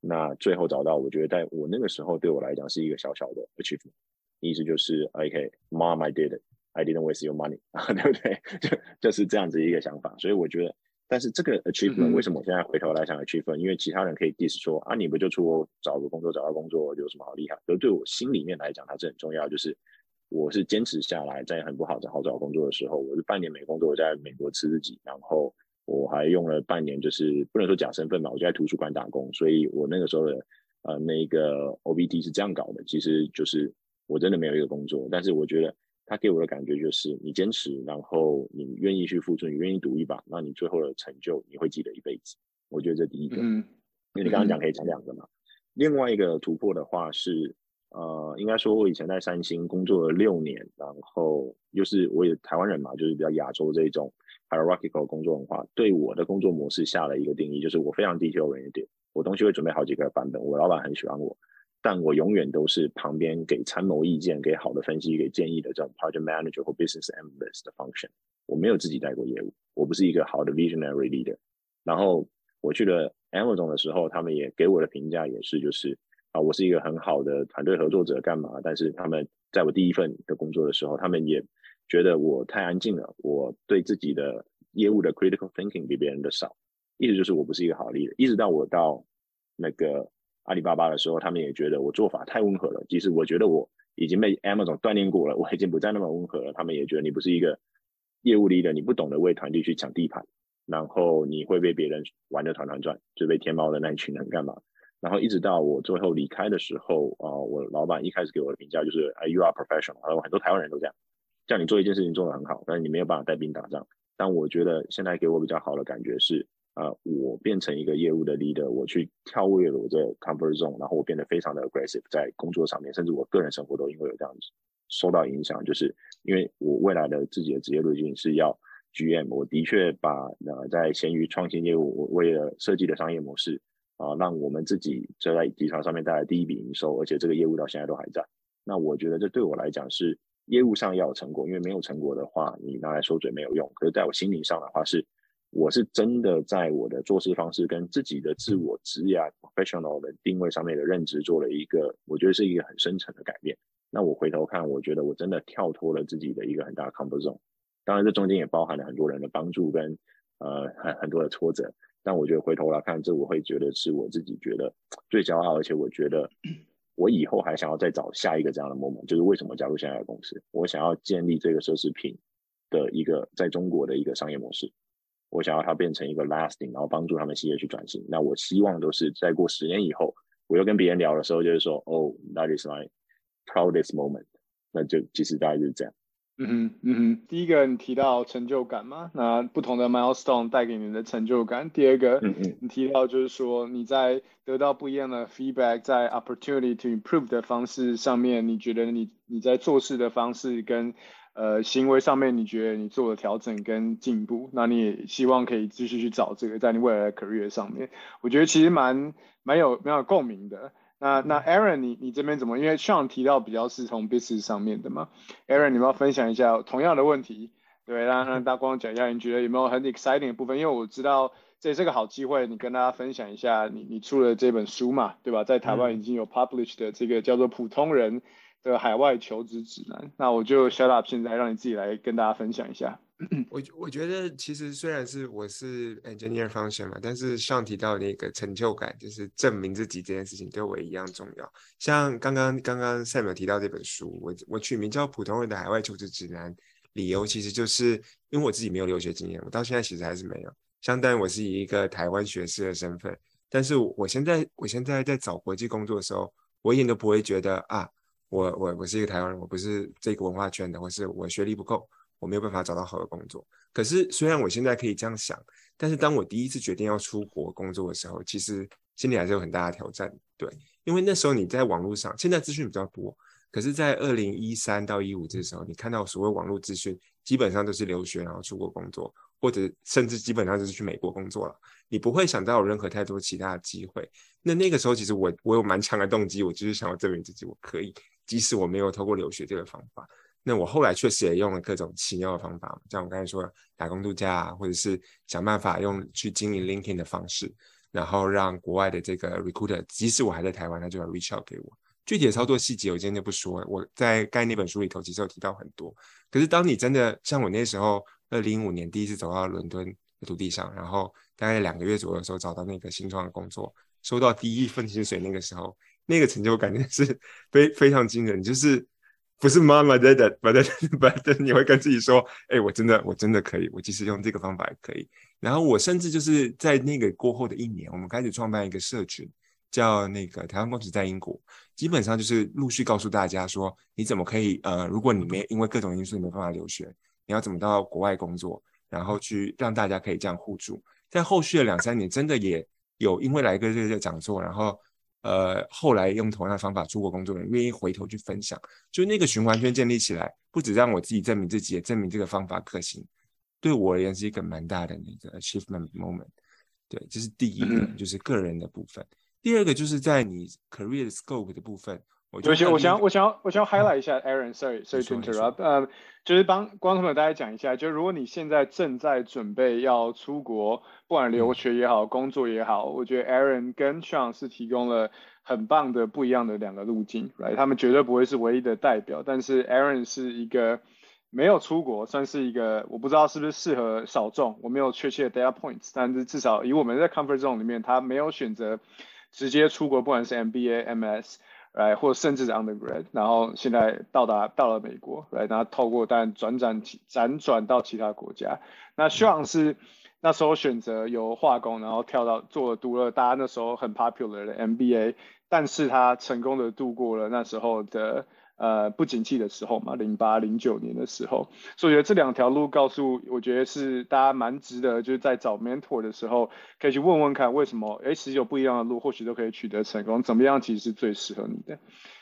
[0.07, 3.91] 那最后找到，我觉得在我那个时候对我来讲是一个小小的 achievement，
[4.39, 8.39] 意思就是，OK，Mom I did it，I didn't waste your money， 对不对？
[8.59, 10.15] 就就是这样子一个想法。
[10.19, 10.75] 所以我觉得，
[11.07, 13.55] 但是这个 achievement 为什么我现在回头来想 achievement？
[13.55, 17.57] 因为其他人可以 diss 说啊，你不就出国找个工作找到工作有什么好厉害？
[17.65, 19.75] 可对我心里面来讲，它是很重要，就是
[20.29, 25.53] 我是坚持下来，在很不好找好找工作的时候，我是半年没工作，我在美国吃自己，然后。
[25.85, 30.45] 我还用了半年，就是不能说假身份嘛，我就在图书馆打工，所以我那个时候的
[30.81, 33.71] 呃那个 OBT 是这样搞的，其实就是
[34.07, 42.35] 我真的没有一个工作，但是我觉得他给我的感觉就是你坚持，然后你愿意去付出，你愿意赌一把，那你最后的成就你会记得一辈子。
[42.69, 43.57] 我觉得这第一个，嗯，
[44.15, 45.27] 因为你刚刚讲可以讲两个嘛，
[45.75, 47.55] 另外一个突破的话是
[47.91, 54.11] 呃，应该说我以前在三星工作了六年，然后又是我也台湾人嘛，就是比较亚洲这一种。
[54.49, 61.37] Hierarchical 工作文化，对我的工作模式下了一个定义，就是我非常 detail oriented，我东西会准备好几个版本，我老板很喜欢我，
[61.81, 68.09] 但我永远都是旁边给参谋意见、给好的分析、给建议的这种 project manager 或 business analyst 的 function。
[68.45, 71.37] 我没有自己带过业务，我不是一个好的 visionary leader。
[71.83, 72.27] 然后
[72.61, 75.97] 我去了 Amazon 的时候，他们也给我的评价也是，就是
[76.31, 78.59] 啊，我是一个很好的团队合作者，干嘛？
[78.63, 81.43] 但是他们在我第一份的工作的时候，他们也
[81.87, 86.55] 觉得我太安静了，我对自己的业务的 critical thinking 比别人的少，
[86.97, 88.13] 意思就是我不是一个好 leader。
[88.17, 89.05] 一直到我到
[89.55, 90.11] 那个
[90.43, 92.83] 阿里巴巴的时候，他们也觉得我做法太温和了。
[92.89, 97.59] 即使我觉得我已经被 Amazon 锻炼过了，我已经不再那么温和了，他们也觉得你不是一个
[98.21, 100.25] 业务 leader，你不懂得为团队去抢地盘。
[100.65, 104.55] 然后你会被别人玩的团团转，就被天猫的那一群人干嘛？
[104.99, 110.01] 然后一直到我最后离开的时候，啊，我老板一开始给我的评价就是，哎，you are professional。
[110.07, 110.95] 然后很多台湾人都这样，
[111.47, 113.87] 叫你做一件事情做得很好，但是你没有办法带兵打仗。
[114.17, 124.39] 但我觉得现在给我比较好的感觉是，啊，我变成一个业务的 leader，我去跳跃了我这 comfort zone，然后我变得非常的 aggressive，在工作上面，甚至我个人生活都因为有这样子
[124.87, 128.57] 受到影响，就是因为我未来的自己的职业路径是要。
[128.97, 133.61] GM，我的确把呃在闲鱼创新业务，我为了设计的商业模式
[133.97, 138.25] 啊，让我们自己就在集团上面带来第一笔营收，而且这个业务到现在都还在。
[138.63, 143.71] 那我觉得这对我来讲是业务上要有成果，因为没有成果的话，你拿来收嘴没有用。
[143.75, 145.05] 可是在我心灵上的话，是
[145.49, 153.57] 我是真的在我的做事方式跟自己的自我职业 professional 的定位上面的认知做了一个，我觉得是一个很深层的改变。
[153.89, 157.37] 那我回头看，我觉得我真的跳脱了自己的一个很大的 comfort zone。
[157.85, 159.97] 当然，这中间也包含了很多人的帮助跟
[160.39, 164.73] 呃很很多的挫折，但我觉得回头来看，这我会觉得是我自己觉得
[165.09, 166.29] 最骄傲，而且我觉得
[166.95, 172.17] 我以后还想要再找下一个这样的 moment，就是为什么加入现在的公司，我想要建立这个奢侈品
[172.69, 174.71] 的一个在中国的一个商业模式，
[175.29, 178.05] 我想要它变成一个 lasting，然后帮助他们企业去转型。
[178.07, 180.15] 那我希望都是在过十年以后，
[180.47, 182.87] 我又跟别人聊的时候，就是说，哦，that is my
[183.45, 184.25] proudest moment，
[184.71, 185.93] 那就其实大概就是这样。
[186.37, 191.69] 嗯哼，嗯哼，第一个你提到成就感嘛，那不同的 milestone 带给你的成就感。
[191.69, 200.93] 第二个，嗯嗯，你提到就是说你在得到不一样的 feedback，在 opportunity to improve 的方式上面，你觉得你你在做事的方式跟
[201.33, 210.73] 呃行为上面，你觉得你做了调整跟进步，那你也希望可以继续去找这个在你未来的 career 上面，我觉得其实蛮蛮有蛮有共鸣的。
[210.97, 212.57] 那那 Aaron，你你这边怎么？
[212.57, 215.09] 因为 Sean 提到比较是从 business 上面的嘛
[215.47, 217.51] ，Aaron，你们要分享一下同样的问题，
[217.85, 220.57] 对，让让大光讲一下，你觉得有没有很 exciting 的部分？
[220.57, 225.43] 因为我知道这也是个好机会，你跟大家分享一下，你你出了这本书嘛，对吧？
[225.43, 228.21] 在台湾已经有 published 的这个叫做《普通人
[228.63, 232.99] 的海外求职指南》，那我就 shut up，现在让你自己来跟大家分享一下。
[233.49, 241.53] 我我觉得其实虽然是我是 engineer function 嘛，但是上提到那个成就感，就是证明自己这件事情对我一样重要。
[241.79, 246.53] 像刚刚刚刚 Sam 提到这本书，我我取名叫《普通人的海外求职指南》，
[246.91, 247.93] 理由其实就是
[248.31, 250.53] 因为我自己没有留学经验，我到现在其实还是没有。
[250.81, 253.17] 相当于我是以一个台湾学士的身份，
[253.49, 257.87] 但是我现在我现在在找国际工作的时候，我一点都不会觉得啊，
[258.27, 261.87] 我我我是一个台湾人，我不是这个文化圈的，或是我学历不够。
[262.19, 265.37] 我没有办法找到好的工作，可是虽然我现在可以这样想，
[265.77, 270.11] 但是当我第一次决定要出国工作的时候，其实心里还是有很大的挑战。
[270.37, 270.49] 对，
[270.83, 273.15] 因为那时候你在网络上，现在资讯比较多，
[273.51, 281.55] 可是，在二零一三到一五这时候，你看到所谓网络资讯，基本上都是留学然后出国工作，或者甚至基本上就是去美国工作了，
[281.87, 284.09] 你不会想到有任何太多其他的机会。
[284.41, 287.93] 那那个时候，其实我我有蛮强的动机，我就是想要证明自己我可以，
[288.25, 290.07] 即使我没有透过留学这个方法。
[290.47, 297.51] 那我后来确实也用了各种奇妙的方法，像我刚才说打工度假啊，或者是想办法用去经营 LinkedIn 的方式，
[297.91, 301.77] 然后让国外的这个 recruiter，即使我还在台湾，他就要 reach out 给我。
[302.05, 305.91] 具体的操作细节我今天就不说了，我在该那本书里头其实有提到很多。
[306.29, 309.83] 可是当你真的像我那时候，二零一五年第一次走到伦敦
[310.19, 317.19] 的土地上，然后大概两个月左右的时候找到那个新创的工作，收到第一份薪水，那个时候那个成就感觉是
[317.51, 318.87] 非非常惊人，就是。
[319.37, 320.63] 不是妈妈在的，不对
[320.97, 325.07] 不对， 你会跟自己说，哎，我真的我真的可以，我即使用这个方法也可以。
[325.41, 329.29] 然后我甚至就是在那个过后的一年，我们开始创办一个社群，
[329.69, 331.39] 叫那个台湾公司在英国，
[331.75, 336.91] 基本上就是陆续告诉大家说，你怎么可以呃，如果你没因为各种因素没办法留学，
[337.27, 340.81] 你要怎么到国外工作，然后去让大家可以这样互助。
[341.09, 342.65] 在后续的两三年，真的也
[342.97, 344.79] 有因为来一个这个讲座，然后。
[345.25, 348.61] 呃，后来用同样的方法出国工作的人愿意回头去分享，
[348.91, 353.03] 就那个循环圈建立起来，不止让我自己证明自己，也证明这个方法可行。
[353.59, 356.27] 对我而言是一个蛮大的那个 achievement moment。
[356.87, 359.03] 对，这是第一个，就是个人的部分。
[359.41, 361.99] 第二个就是在你 career scope 的部分。
[362.43, 365.87] 有些我想我想要我想要 highlight 一下，Aaron，sorry，sorry to interrupt，呃，
[366.23, 375.11] 就是帮观众朋友大家讲一下，就如果你现在正在准备要出国，不管留学也好，工作也好，我觉得 Aaron 跟 Sean 是提供了
[375.43, 377.55] 很棒的不一样的两个路径，right？
[377.55, 380.79] 他们绝对不会是唯一的代表，但是 Aaron 是一个
[381.29, 388.79] 没有出国，算是一个我不知道是不是适合少众，我没有确切的 data points，但是至少以我们在 comfort zone 里面，他没有选择
[389.31, 391.39] 直接出国，不管是 MBA、MS。
[391.75, 398.59] 来，或甚至是 undergrad，然后现在到达到了美国，来，然后透过但转转辗转到其他国家。
[398.95, 399.75] 那希望是
[400.21, 405.15] 那时候选择由化工，然后跳到做读了大家那时候很 popular 的 MBA，
[405.49, 408.25] 但是他成功的度过了那时候的。
[408.57, 421.79] 呃，不景气的时候嘛，零八零九年的时候，所以我觉得这两条路告诉，我觉得是大家蛮值得，就是在找 mentor 的时候，可以去问问看，为什么，哎，其实有不一样的路，或许都可以取得成功，怎么样其实是最适合你的。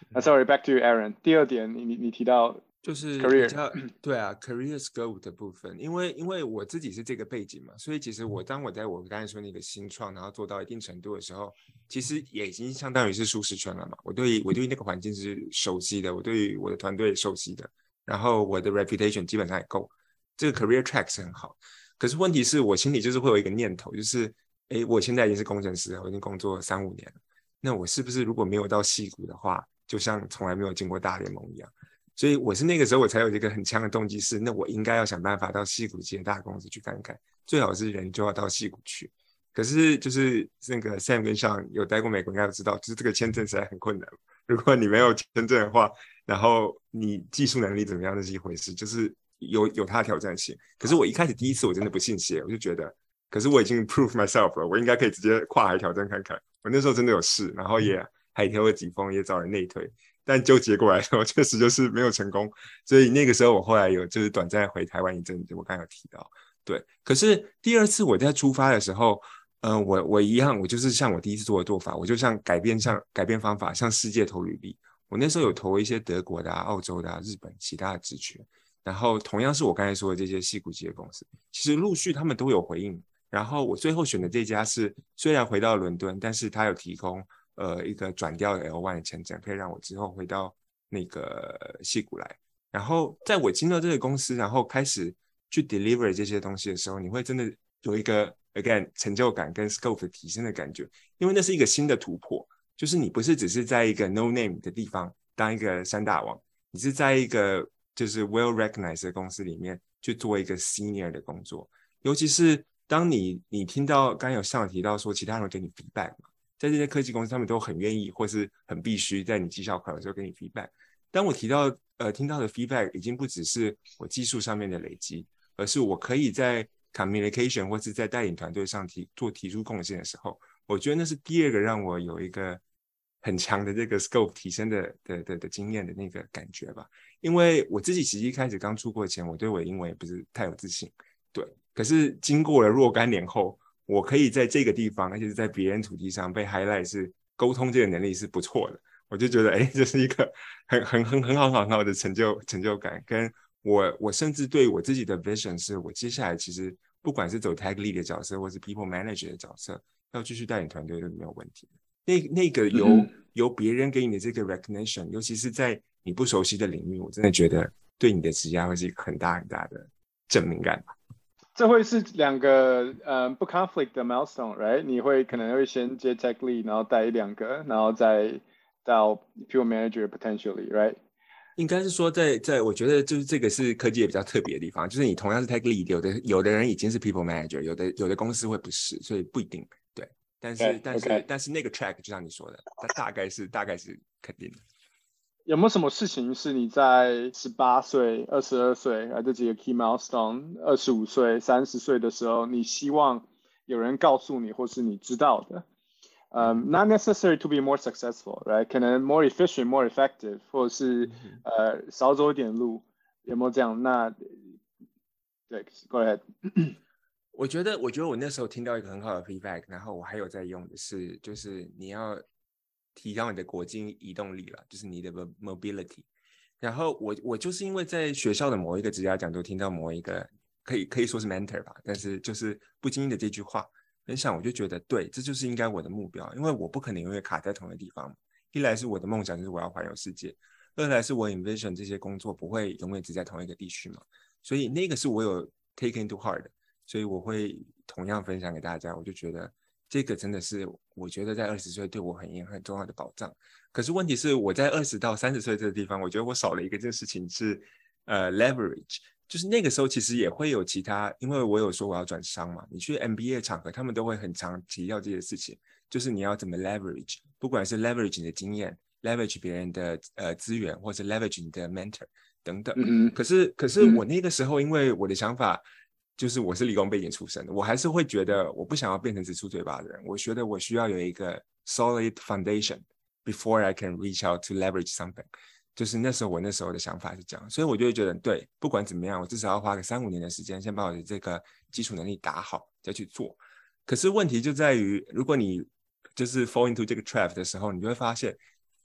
[0.09, 2.57] 那 sorry，back to you Aaron，第二点，你你你提到。
[2.83, 11.49] 就是比较 对啊，career scope 的部分，因为因为我自己是这个背景嘛，所以其实我当我在我刚才说那个新创，然后做到一定程度的时候，
[11.87, 13.97] 其实也已经相当于是舒适圈了嘛。
[14.03, 17.67] 我对我对那个环境是熟悉的，我对于我的团队熟悉的，
[18.03, 19.89] 然后我的 reputation 基本上也够，
[20.35, 21.55] 这个 career track 是很好。
[21.97, 24.25] 可是问题是我心里就是会有一个念头，就是
[24.67, 27.21] 哎，我现在已经是工程师了，我已经工作三五年了，
[27.61, 31.71] 那我是不是如果没有到戏骨的话，就像从来没有进过大联盟一样？
[32.15, 39.11] 所以我是那个时候我才有一个很强的动机，是那我应该要想办法到戏谷这些大公司去看看，最好是人就要到戏谷去。
[39.51, 44.07] 可是就是那个 Sam 跟上有待过美国，应该都知道，就是这个签证实在很困难。
[44.47, 45.89] 如果你没有签证的话，
[46.25, 50.57] 然后你技术能力怎么样那是一回事，就是有有它的挑战性。
[50.79, 52.91] 可是我一开始第一次我真的不信邪，我就觉得，
[53.29, 56.39] 可是我已经 prove myself 了，我应该可以直接跨海挑战看看。
[56.63, 59.87] 我那时候真的有试，然后也海天了几封，也找人内推。
[60.25, 62.49] 但纠结过来的时候， 确实就是没有成功，
[62.85, 66.25] 所以那个时候我后来有就是短暂回台湾一阵子，我刚有提到，
[66.63, 66.83] 对。
[67.03, 69.19] 可是第二次我在出发的时候，
[69.61, 74.77] 嗯，我我一样，我就是像我第一次做的做法，我就像改变像改变方法，向世界投履历。
[75.09, 78.43] 我那时候有投一些德国的、澳洲的、日本其他的职权，
[78.83, 83.01] 然后同样是我刚才说的这些细股企业公司，其实陆续他们都有回应。
[83.29, 87.21] 然后我最后选的这家是虽然回到伦敦，但是他有提供。
[87.55, 90.55] 呃，一个转调的 L one 的签证，可以让我之后回到
[90.89, 92.37] 那个戏谷来。
[92.71, 95.13] 然后，在我进到这个公司，然后开始
[95.51, 97.51] 去 deliver 这些东西的时候，你会真的
[97.83, 100.89] 有一个 again 成就感跟 scope 提升的感觉，
[101.19, 102.45] 因为那是一个新的突破。
[102.75, 106.35] 就是你不是只是在一个 no name 的地方当一个三大王，
[106.71, 107.63] 你是在一个
[107.93, 111.69] 就是 well recognized 的公司里面去做一个 senior 的工作。
[112.01, 116.29] 尤其是当你你听到刚有上提到说，其他人给你 feedback 嘛。
[116.63, 120.69] 在这些科技公司，他们都很愿意或是很必须在你绩效考的时候给你 feedback。
[121.11, 132.57] 当我提到呃听到的 feedback 已经不只是我技术上面的累积，而是我可以在 communication 或是在带领团队上提做提出贡献的时候，我觉得那是第二个让我有一个
[133.23, 136.87] 很强的这个 scope 提升的的的的经验的那个感觉吧。
[137.19, 140.89] 因为我自己其实一开始刚出国前，我对我的英文也不是太有自信，
[141.33, 141.45] 对。
[141.73, 143.59] 可是经过了若干年后。
[143.85, 148.79] 我可以在这个地方，而且是在别人土地上被 highlight，是沟通这个能力是不错的。
[149.09, 150.31] 我就觉得，哎，这是一个
[150.67, 153.01] 很很很很好很好的成就成就感。
[153.05, 159.79] 跟我我甚至对我自己的 vision 是，我接下来其实不管是走 tag lead 的角色，或是 people manager 的角色，
[160.13, 161.67] 要继续带领团队都没有问题。
[162.05, 162.87] 那那个由
[163.33, 169.87] 由别人给你的这个 recognition，尤其是在你不熟悉的领域，我真的觉得对你的职业会是一个很大很大的
[170.27, 170.95] 证明感吧。
[171.55, 174.83] 这会是两个呃不 conflict 的 milestone，right？
[174.83, 178.39] 你会可能会先接 tech lead，然后带一两个，然后再
[178.83, 179.15] 到
[179.47, 180.95] pure manager potentially，right？
[181.57, 189.63] 应该是说在在，我觉得就是这个是科技也比较特别的地方，就是你同样是 tech lead，有的有的人已经是 people manager，有的有的公司会不是，所以不一定
[189.93, 190.09] 对。
[190.39, 194.57] 但是但是但是那个 track 就像你说的，它大概是大概是肯定的。
[195.45, 203.27] 有没有什么事情是你在十八岁、二十二岁，啊这几个 key milestone，二十五岁、三十岁的时候，你希望
[203.65, 205.65] 有人告诉你，或是你知道的？
[206.29, 208.67] 嗯，not necessary to be more successful，right？
[208.71, 211.11] 可能 more efficient、more effective，或者是
[211.43, 212.81] 呃少走一点路，
[213.23, 213.83] 有没有这样？
[213.83, 214.09] 那
[215.49, 216.21] 对，go ahead。
[217.33, 222.17] 我觉得，我觉得我那时候听到一个很好的 feedback，然后我还有在用的是，就是你要。
[222.95, 226.03] 提高你的国际移动力了，就是你的 mobility。
[226.59, 230.27] 然后我我就是因为在学校的某一个职涯讲座听到某一个
[230.63, 233.65] 可以可以说是 mentor 吧，但是就是不经意的这句话
[234.05, 238.15] 分享，我就觉得对，这就是应该我的目标，因为我不可能永远卡在同一个地方。
[238.51, 240.33] 一来是我的梦想就是我要环游世界，
[240.75, 243.99] 二来是我 envision 这些工作不会永远只在同一个地区嘛，
[244.41, 246.45] 所以那个是我有 taken to heart，
[246.85, 248.95] 所以我会同样分享给大家。
[248.95, 249.51] 我就觉得
[249.93, 253.31] 这个真的是我觉得在二十岁对我很很重要的保障。
[253.71, 257.61] 可是问题是我在二十到三十岁这个地方，我觉得我少了一个这个事情是
[258.05, 258.97] 呃 leverage。
[259.27, 262.65] 就是那个时候，其实也会有其他，因为我有说我要转商嘛。
[262.71, 265.55] 你去 MBA 场合，他们都会很常提到这些事情，
[265.91, 272.05] 就是你要怎么 leverage，不管是 leverage 你的经验，leverage 别人的呃资源，或者 leverage 你的 mentor
[272.43, 272.73] 等等。
[272.75, 275.61] 嗯可是，可是我那个时候，因为我的想法
[276.15, 280.01] 就是我是理工背景出身的，我还是会觉得我不想要变成只出嘴巴的人。
[280.05, 282.79] 我觉得我需要有一个 solid foundation
[283.23, 285.25] before I can reach out to leverage something。
[285.75, 291.41] 就是那时候，我那时候的想法是这样，所以我就会觉得，对，不管怎么样，我至少要花个三五年的时间，先把我的这个
[291.71, 293.35] 基础能力打好，再去做。
[293.83, 295.63] 可是问题就在于，如果你
[296.13, 298.37] 就是 fall into 这个 trap 的时候，你就会发现，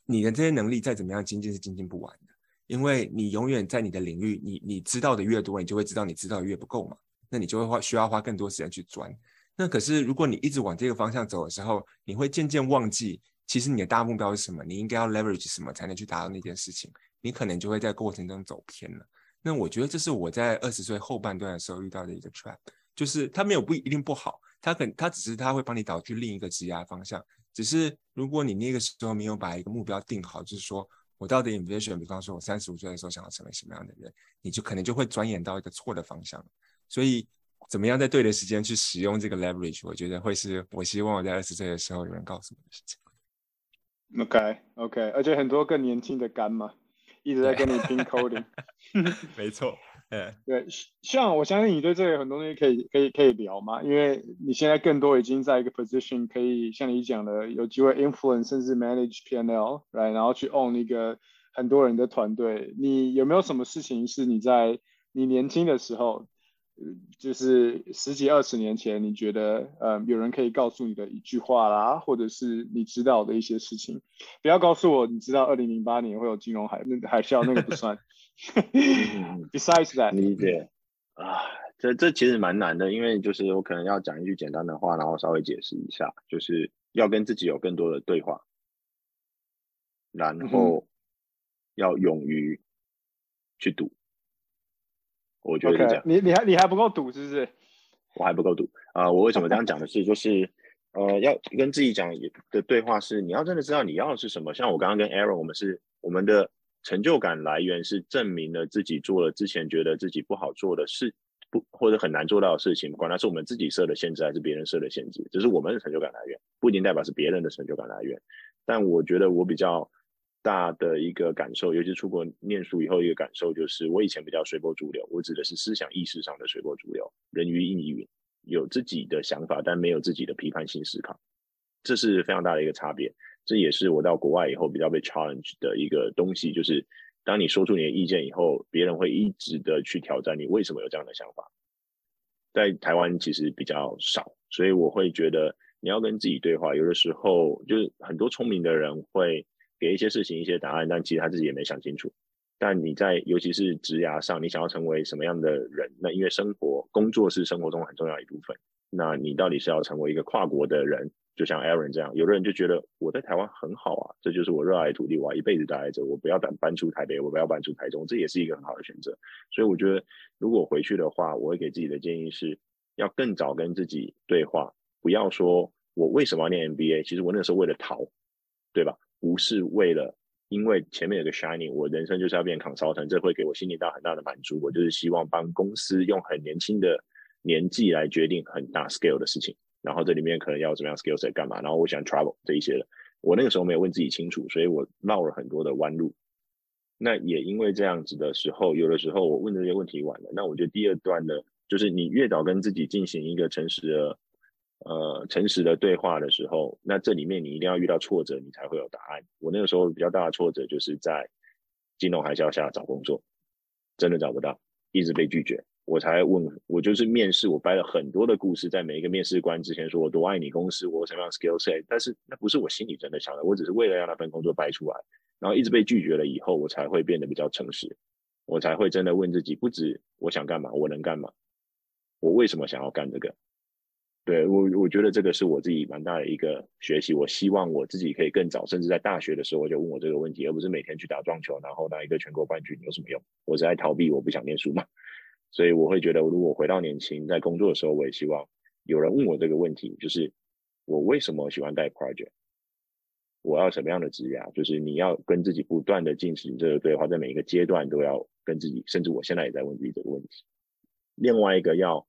[0.07, 2.33] 你的这些能力再怎么样精进是精进不完的，
[2.69, 6.97] 因为你永远在你的领域，你你知道的越多，你就会知道你知道的越不够嘛，
[7.29, 9.13] 那你就会花需要花更多时间去钻。
[9.57, 13.21] 那可是如果你一直往这个方向走的时候，你会渐渐忘记。
[13.47, 14.63] 其实你的大目标是什么？
[14.63, 16.93] 你应该要 leverage 什么才能去达到那件事情？
[17.23, 19.09] 你可能就会在过程中走偏了。
[19.41, 22.59] 那我觉得这是我在二十岁后半段的时候遇到的一个 trap，
[22.95, 27.25] 就是它没有不一定不好，它可它只是它会帮你导去另一个职业方向。
[27.55, 34.13] 只是如果你那个时候没有把一个目标定好，就是说我到底 envision，比方说我三十五岁的时候想要成为什么样的人，
[34.43, 36.45] 你就可能就会转眼到一个错的方向。
[36.89, 37.27] 所以
[37.71, 42.99] 怎么样在对的时间去使用这个 leverage，我觉得会是我希望我在二十岁的时候有人告诉我的事情。
[44.19, 46.73] OK，OK，而且很多更年轻的干嘛，
[47.23, 48.43] 一直在跟你拼 coding，
[49.37, 49.77] 没错，
[50.09, 50.65] 嗯，对，
[51.03, 61.19] 像我相信你对这个很多东西可以可以可以聊嘛，因为你现在更多已经在一个 position，可以像你讲的，有机会 influence 甚至 manage PNL，来，然后去 own 一个
[61.53, 64.79] 很多人的团队，你有没有什么事情是你在
[65.13, 66.27] 你年轻的时候？
[67.19, 74.01] 就是十几二十年前，你觉得呃有人可以告诉你的一句话啦，或者是你知道的一些事情，
[74.43, 77.99] 不要告诉我你知道二零零八年会有金融海那海啸，那个不算。
[79.51, 80.71] Besides that，理解
[81.15, 81.41] 啊，
[81.79, 88.43] 这这其实蛮难的，因为就是我可能要讲一句简单的话，然后稍微解释一下，就是要跟自己有更多的对话，
[90.13, 90.87] 然后
[91.75, 92.61] 要勇于
[93.59, 93.91] 去赌。
[95.43, 96.03] 我觉得是这样。
[96.05, 97.49] 你你还你还不够赌是不是？
[98.15, 99.13] 我还不够赌啊！
[99.13, 100.51] 我为什么这样讲的 是，就是
[100.93, 102.11] 呃，要跟自己讲
[102.51, 104.53] 的对话是，你要真的知道你要的是什么。
[104.55, 106.51] 像我刚刚跟 Aaron，我们是我们的
[106.83, 111.15] 成就感来源是证明了自己做了之前觉得自己不好做的事，
[111.51, 118.21] 不或者很难做到的事情，不管它是我们自己设的限制还是别人设的限制，这是我们的成就感来源，不一定代表是别人的成就感来源。
[118.67, 119.89] 但我觉得我比较。
[120.43, 128.09] 大的一个感受，尤其出国念书以后，一个感受就是，我以前比较随波逐流，我指的是思想意识上的随波逐流，人云亦云，
[128.43, 131.21] 有自己的想法，但没有自己的批判性思考，
[131.83, 133.13] 这是非常大的一个差别。
[133.45, 136.87] 这也是我到国外以后比较被 challenge 的一个东西，就是
[137.25, 141.51] 当你说出你的意见以后，别人会一直的去挑战你为什么有这样的想法。
[142.55, 149.47] 在台湾其实比较少，所以我会觉得你要跟自己对话，有的时候就是很多聪明的人会。
[149.79, 152.13] 给一些事情一些答案，但其实他自己也没想清楚。
[152.59, 155.93] 但你在尤其是职涯上，你想要成为什么样的人？
[156.01, 158.57] 那因为生活工作是生活中很重要一部分。
[158.91, 162.13] 那你到底是要成为一个跨国的人，就像 Aaron 这样？
[162.17, 169.17] 有的人就觉得我在台湾很好啊，这就是我热爱的土地，我要一辈子待在这，我不要搬搬出台北，我不要搬出台中，这也是一个很好的选择。
[169.53, 170.03] 所以我觉得，
[170.39, 172.59] 如果回去的话，我会给自己的建议是
[172.97, 177.07] 要更早跟自己对话，不要说我为什么要念 MBA？
[177.07, 178.09] 其实我那时候为了逃，
[178.73, 178.99] 对吧？
[179.21, 180.17] 不是为了，
[180.49, 184.59] 因为前面有个 shining，我人生就是要变 consultant，这会给我心里大很大的满足。
[184.63, 187.03] 我就是希望帮公司用很年轻的
[187.43, 192.87] 年纪来决定很大 scale 的事情，然后这里面可能要怎么样 scale 在干嘛，然后我想 travel 这一些的。
[193.21, 196.15] 我那个时候没有问自己清楚，所以我绕了很多的弯路。
[196.97, 200.31] 那也因为这样子的时候，有的时候我问这些问题晚了。
[200.33, 204.19] 那我觉得第二段的，就是你越早跟自己进行一个诚实的。
[204.81, 209.23] 呃，诚实的对话的时候，那这里面你一定要遇到挫折，你才会有答案。
[209.39, 211.29] 我那个时候比较大的挫折就是在
[211.99, 213.23] 金融海啸下找工作，
[213.97, 214.59] 真的找不到，
[214.93, 215.65] 一直被拒绝。
[215.85, 224.97] 我才问，我就是面试，我掰了很多的故事，在每一个面试官之前说我多爱你公司，我什么样 skill set，但是那不是我心里真的想的，我只是为了让那份工作掰出来，
[225.41, 227.97] 然后一直被拒绝了以后，我才会变得比较诚实，
[228.45, 231.33] 我才会真的问自己，不止我想干嘛，我能干嘛。
[232.21, 233.35] 我为什么想要干这个？
[234.29, 237.15] 对我，我觉得这个是我自己蛮大的一个学习。
[237.15, 243.23] 我希望我自己可以更早，甚至在大学的时候就问我这个问题，而不是每天去打撞球，然后拿一个全国冠军有什么用？
[243.47, 244.85] 我是在逃避，我不想念书嘛。
[245.51, 248.47] 所以我会觉得，如果回到年轻，在工作的时候，我也希望
[248.83, 250.31] 有人问我这个问题，就是
[250.85, 252.29] 我为什么喜欢带 project？
[253.41, 254.53] 我要什么样的职涯？
[254.53, 260.45] 就是你要跟自己不断的进行这个对话，在每一个阶段都要跟自己，甚至我现在也在问自己这个问题。
[261.15, 262.07] 另外一个要。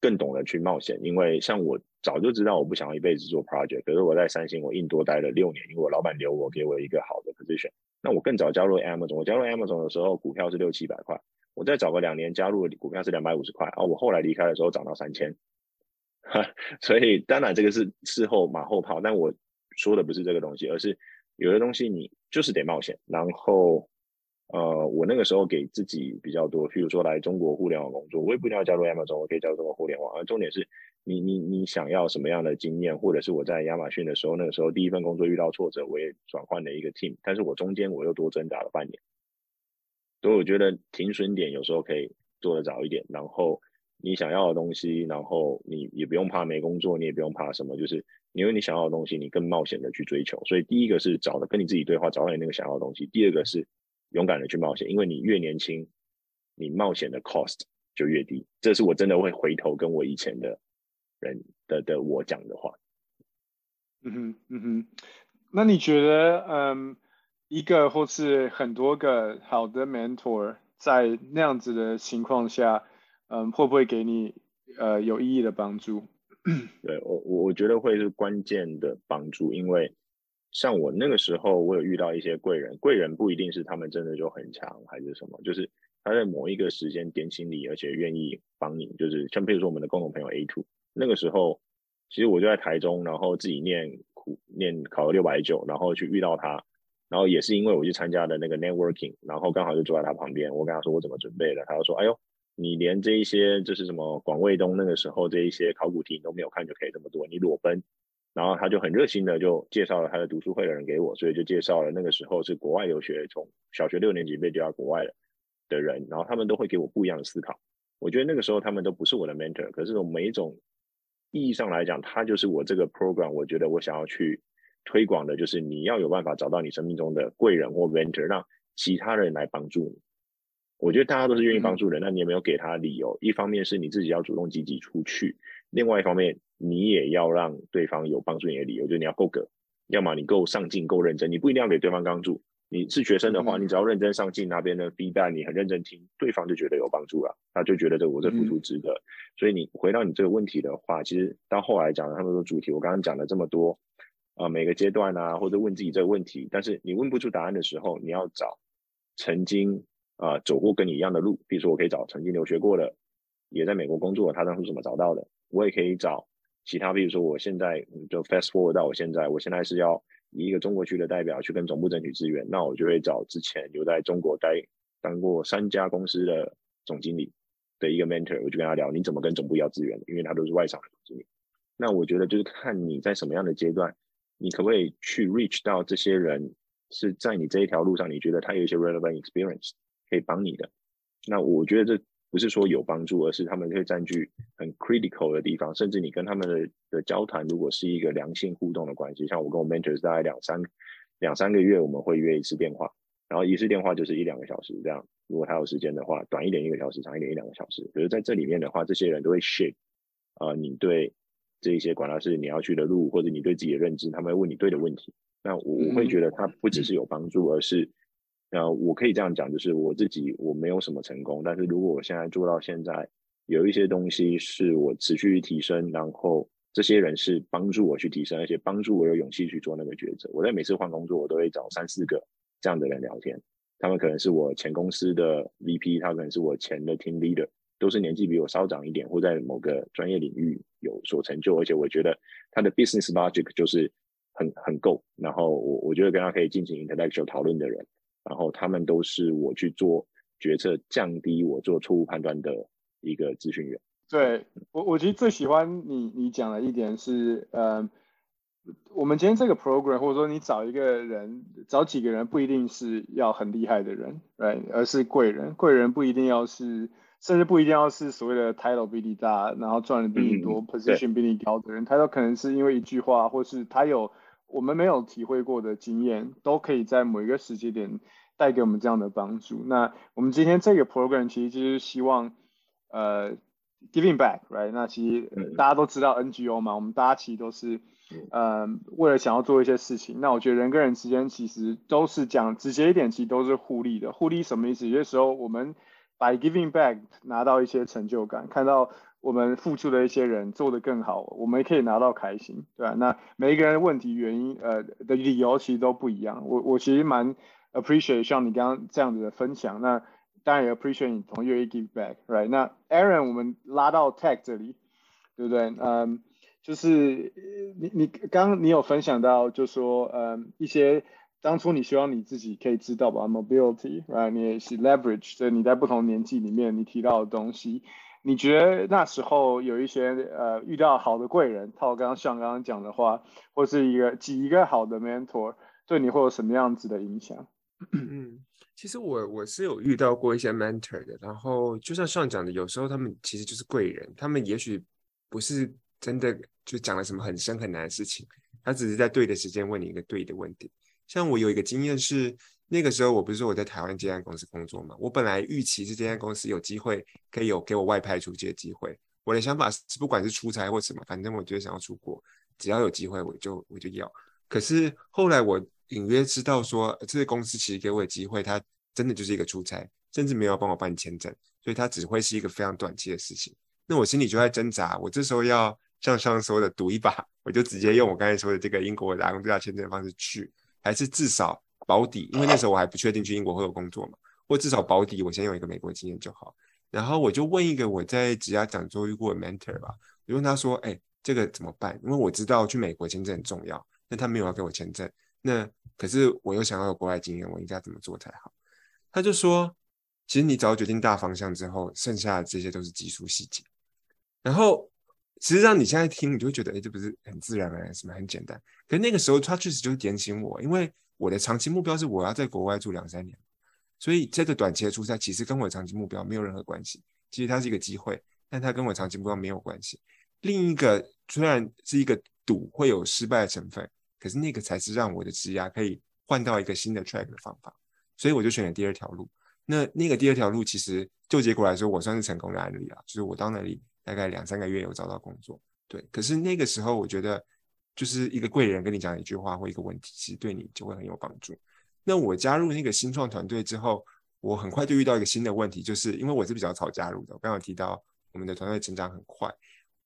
[0.00, 7.70] 更懂得去冒险，因为像我早就知道我不想要一辈子做 project，可是我在三星我硬多待了六年，因为我老板留我给我一个好的 position。
[8.02, 11.20] 那我更早加入 Amazon，我加入 Amazon 的时候股票是六七百块，
[11.54, 15.34] 我再找个两年加入股票是两百五十块，啊，我后来离开的时候涨到三千。
[16.80, 19.32] 所以当然这个是事后马后炮，但我
[19.76, 20.98] 说的不是这个东西，而是
[21.36, 23.88] 有的东西你就是得冒险，然后。
[24.48, 30.10] 呃，我那个时候给自己比较多，譬如说来中国互联网工作，我也不一定要加入 Amazon，我可以加入中国互联网。
[30.16, 30.66] 而重点是
[31.04, 38.98] 你你你想要什么样的经验，或者是我在亚马逊的时候，那个时候第一份工作遇到挫折，我也转换了一个 team，但是我中间我又多挣扎了半年。
[40.22, 43.60] 所以我觉得停损点有时候可以做得早一点，然后
[43.98, 50.42] 你想要的东西，然后你也不用怕没工作，你也不用怕什么，就是因为你想要的东西，你更冒险的去追求。
[50.46, 53.66] 所以第一个是找的跟你自己对话，找到你那个想要的东西；第二个是。
[54.10, 55.88] 勇敢的去冒险，因为你越年轻，
[56.54, 57.60] 你冒险的 cost
[57.94, 58.46] 就越低。
[58.60, 60.58] 这是我真的会回头跟我以前的
[61.20, 62.78] 人的的我讲的话。
[64.02, 64.88] 嗯哼，嗯哼。
[65.52, 66.96] 那你觉得，嗯，
[67.48, 72.84] 一个或是很多个好的 mentor 在那样子的情况下，
[73.28, 74.34] 嗯，会不会给你
[74.78, 76.06] 呃有意义的帮助？
[76.82, 79.94] 对我，我我觉得会是关键的帮助，因为。
[80.50, 85.68] 像我那个时候，我有遇到一些贵人，贵人不一定是他们真的就很强还是什么，就是
[86.02, 88.86] 他在某一个时间点醒你，而且愿意帮你。
[88.98, 91.60] 就是像比如说我们的共同朋友 A two，那个时候
[92.08, 96.64] 其实我就在台中，然后自己念苦念考了六百九，然后去遇到他，
[97.08, 102.18] 然后也是因为我去参加的那个 networking，然后刚好就坐在他旁边，我跟他说我怎么准备的，他就说哎呦，
[102.56, 107.82] 你连这一些就是什么广卫东那个时候这一些考古题你都没有看就可以这么多，你裸奔。
[108.38, 115.12] 然后他就很热心的就介绍了他的读书会的人给我，所以就介绍了那个时候是国外留学，从小学六年级被丢到国外的
[115.68, 117.58] 的人，然后他们都会给我不一样的思考。
[117.98, 120.56] 我觉得那个时候他们都不是我的 mentor，可是从每一种
[121.32, 124.40] 意义上来讲，他就是我这个 program，我觉得我想要去
[124.84, 129.98] 推广的，就是你要有办法找到你生命中的贵人或 mentor，让其他人来帮助你。
[130.78, 133.18] 我觉得大家都是愿意帮助人，那你有没有给他理由？
[133.20, 135.38] 一方面是你自己要主动积极出去，
[135.70, 136.38] 另外一方面。
[136.58, 139.48] 你也要让对方有帮助你的理由，就是你要够格，
[139.86, 141.30] 要么你够上进、够认真。
[141.30, 149.00] 你不一定要给对方帮助，你是学生的话，你只要认真上进，那边的 feedback 你很认真听，对方就觉得有帮助了，他就觉得这我这付出值得。
[149.36, 153.78] 所以你回到你这个问题的话，其实到后来讲的他们的主题，我刚刚讲了这么多
[154.34, 158.58] 啊，每个阶段啊，或者问自己这个问题，但是你问不出答案的时候，你要找
[159.16, 159.84] 曾经
[160.16, 162.96] 啊走过跟你一样的路，比如说我可以找曾经留学过的，
[163.48, 166.26] 也在美国工作，他当初怎么找到的，我也可以找。
[166.68, 174.62] 其他，比如说，我现在就 fast forward 到我现在，我现在是要以一个中国区的代表去跟总部争取资源，那我就会找之前留在中国待
[175.00, 176.54] 当过三家公司的
[176.84, 177.32] 总经理
[177.78, 181.26] 的一个 mentor，我就跟他聊你怎么跟总部要资源，因为他都是外场的总经理。
[181.78, 183.96] 那我觉得就是看你在什么样的阶段，
[184.36, 186.52] 你可不可以去 reach 到这些人，
[186.90, 189.70] 是在你这一条路上，你觉得他有一些 relevant experience
[190.10, 190.68] 可以帮你的。
[191.26, 192.04] 那我觉得这。
[192.30, 200.60] 不是说有帮助，而是他们可以占据很 critical 的地方，甚至你跟他们的的交谈，如果是一个良性互动的关系，像我跟我 mentors 大概两三
[201.20, 202.92] 两三个月，我们会约一次电话，
[203.28, 205.06] 然后一次电话就是一两个小时这样。
[205.26, 207.82] 如果他有时间的话，短一点一个小时，长一点一两个小时。
[207.94, 209.74] 可是在这里面的话，这些人都会 shape
[210.34, 211.14] 啊，你对
[211.60, 215.14] 这一些管道是你要去的路，或者你对自己的认知，他们会问你对的问题。
[215.42, 217.88] 那我我会觉得他不只是有帮助，而是。
[218.50, 223.06] 那我可以这样讲，就是我自己我没有什么成功，但是如果我现在做到现在，
[223.46, 230.30] 有一些东西是我持续提升，然后这些人是帮助我去提升，而且帮助我有勇气去做那个抉择。
[230.32, 232.22] 我在每次换工作，我都会找三四个
[232.60, 233.38] 这样的人聊天，
[233.78, 237.46] 他们可能是我前公司的 VP，他可能是我前的 Team Leader，
[237.78, 242.18] 都是年纪比我稍长一点，或在某个专业领域有所成就，而且我觉得
[242.50, 243.90] 他的 Business Logic 就是
[244.32, 247.86] 很很够，然后我我觉得跟他可以进行 Intellectual 讨论的人。
[248.28, 250.06] 然后他们都是我去做
[250.38, 252.68] 决策、降低我做错误判断的
[253.00, 253.80] 一个咨询员。
[254.10, 257.88] 对我，我其实最喜欢你你讲的一点是，呃，
[258.94, 265.54] 我们今天这个 program，或者说你找一个人、找几个人，不一定是要很厉害的人，对，而是贵人。
[265.54, 266.88] 贵人不一定要是
[267.20, 274.10] 甚至不一定要是所谓的 title 比你大，然后赚的比你多，position 比你高的人，他都可能是因为一句话，或是他有
[274.48, 278.00] 我们没有体会过的经验，都可以在某一个时间点
[278.36, 279.62] 带给我们这样的帮助。
[279.64, 282.32] 那我们今天这个 program 其实就是希望，
[282.90, 283.32] 呃
[283.92, 284.72] ，giving back，right？
[284.72, 287.80] 那其实大家都知道 NGO 嘛，我们大家其实都是。
[288.30, 294.12] 呃，为了想要做一些事情，那我觉得人跟人之间其实都是讲直接一点，其实都是互利的。
[294.12, 294.88] 互利什么意思？
[294.88, 295.74] 有些时候我们
[296.18, 298.88] by giving back 拿到一些成就感，看到
[299.20, 302.94] 我们付出的一些人做得更好，我们也可以拿到开心，对吧？
[302.96, 306.46] 那每一个人问题原因呃的理由其实都不一样。
[306.46, 307.36] 我我其实蛮
[307.72, 309.80] appreciate 像你刚刚这样子的分享。
[309.80, 310.02] 那
[310.44, 312.48] 当然也 appreciate 你同愿意 give back，right？
[312.48, 314.76] 那 Aaron 我们拉到 Tech 这里，
[315.36, 315.74] 对不对？
[315.78, 316.22] 嗯。
[316.60, 317.32] 就是
[317.80, 321.02] 你你刚刚你有分享到，就说嗯一些
[321.40, 324.28] 当初你希望你自己可以知道吧，mobility，right？
[324.28, 327.82] 你也是 leverage，所以你在不同年纪里面你提到的东西，
[328.28, 333.22] 你觉得那时候有一些呃遇到好的贵人，套刚刚像刚刚讲的话，
[333.54, 335.54] 或是一个几一个好的 mentor，
[335.86, 337.48] 对你会有什么样子的影响？
[337.92, 338.44] 嗯，
[338.76, 344.84] 其实我我是有遇到过一些 mentor 的，然后就像上讲的，有时候他们其实就是贵人，他们也许
[345.30, 346.38] 不是真的。
[346.68, 348.26] 就讲了什么很深很难的事情，
[348.62, 350.70] 他只是在对的时间问你一个对的问题。
[351.06, 352.36] 像我有一个经验是，
[352.68, 358.98] 那个时候我不是说我在台湾这家公司工作嘛，我本来预期是这家公司有机会可以有给我外派出去的机会。
[359.24, 362.22] 我的想法是，不管是出差或什么，反正我就想要出国，
[362.58, 364.10] 只要有机会我就我就要。
[364.48, 365.58] 可是后来我
[365.88, 368.60] 隐约知道说，这个公司其实给我的机会，它
[368.94, 373.54] 真的就是一个出差，甚至没有帮我办签证，所以它只会是一个非常短期的事情。
[373.86, 375.78] 那我心里就在挣扎，我这时候要。
[376.00, 377.12] 像上说的赌一把，
[377.42, 380.48] 我就直接用我刚才说的这个英国打工度假签证的方式去，
[380.80, 386.54] 还是至少保底，因为那时候我还不确定去英国会有工作嘛，或至少保底，我先有一个美国经验就好。
[386.90, 389.88] 然后我就问一个我在职涯讲座遇过的 mentor 吧，
[390.26, 391.98] 我问他说：“哎，这个怎么办？
[392.04, 395.10] 因为我知道去美国签证很重要，那他没有要给我签证，
[395.40, 395.66] 那
[395.96, 398.52] 可是我又想要有国外经验，我应该怎么做才好？”
[399.10, 399.74] 他就说
[400.28, 403.64] ：“其实你只要决定大方向之后，剩下的这些都是技术细节。”
[404.44, 404.90] 然后。
[405.40, 408.60] 实际上，你现在听，你就会觉得，哎，这不是很自然而然，什么很简单。
[408.88, 413.36] 可是那个时候，他确实就是点醒我，因为我的长期目标是我要在国外住两三年，
[413.98, 417.02] 所以这个短期的出差其实跟我长期目标没有任何关系。
[417.30, 420.00] 其实它是一个机会，但它跟我长期目标没有关系。
[420.40, 423.86] 另一个虽然是一个赌，会有失败的成分，
[424.18, 427.70] 可是那个才是让我的职涯可以换到一个新的 track 的方法。
[428.16, 429.28] 所以我就选了第二条路。
[429.66, 433.82] 那那个第二条路，其实就结果来说，我算是成功的案例啊，就是我到那里。
[434.04, 436.02] 大概两三个月有找到工作，对。
[436.10, 437.44] 可是那个时候，我觉得
[437.98, 441.52] 就是一个贵人跟你讲一句话或一个问题，其实对你就会很有帮助。
[442.04, 444.06] 那我加入那个新创团队之后，
[444.38, 448.00] 我很快就遇到一个新的问题，就是因为我是比较早加入的，我刚刚提到
[448.32, 449.52] 我们的团队成长很快，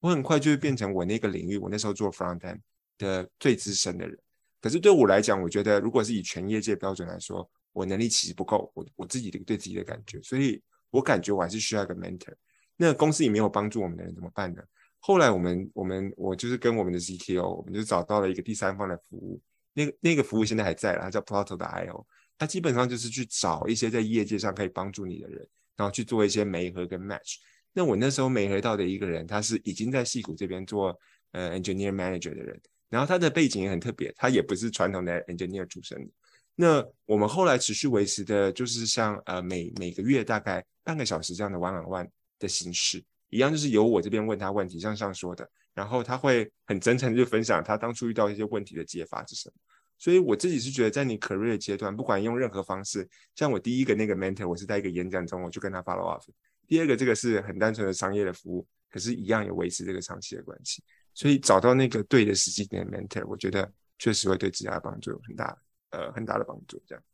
[0.01, 2.59] 我很快就会变成我那个领域，我那时候做 front end
[2.97, 4.19] 的最资深的人。
[4.59, 12.35] 可是对我来讲，我觉得如果是以全业界标准来说，我能力其实不够，我我自己的对自己的感觉，所以我感觉我还是需要一个 mentor。
[12.75, 14.63] 那公司里没有帮助我们的人怎么办呢？
[15.05, 19.41] 后来我们我们我就是跟我们的 CTO，我们就找到了一个第三方的服务。
[19.75, 22.07] 那个那个服务现在还在了，它叫 Plato 的 IO。
[22.39, 25.45] 它基本上就是去找一些在业界上可以帮助你的人，
[25.77, 27.39] 然后去做一些媒合跟 match。
[27.73, 30.97] 那我那时候媒合到的一个人，他是已经在戏谷这边做
[31.33, 36.13] 呃 engineer manager 的人，然后他的背景也很特别，他也不是传统的 engineer 出身的。
[36.55, 42.09] 那我们后来持续维持的就是像呃每每个月大概半个小时这样的 one on one。
[42.39, 43.01] 的形式
[43.33, 49.55] 一样，就是由我这边问他问题，像上说的，然后他会很真诚就分享他当初遇到一些问题的解法是什么。
[49.97, 56.23] 所以我自己是觉得，在你 career 阶段，不管用任何方式，像我第一个那个 mentor，我是在一个演讲中，我就跟他 follow up。
[56.69, 60.83] 第二个这个是很单纯的商业的服务，可是，一样有维持这个长期的关系。
[61.15, 65.57] 所以找到那个对的时机点 mentor，我觉得确实会对自己的帮助有很大
[65.89, 66.83] 呃很大的帮助。
[66.87, 67.05] 这样，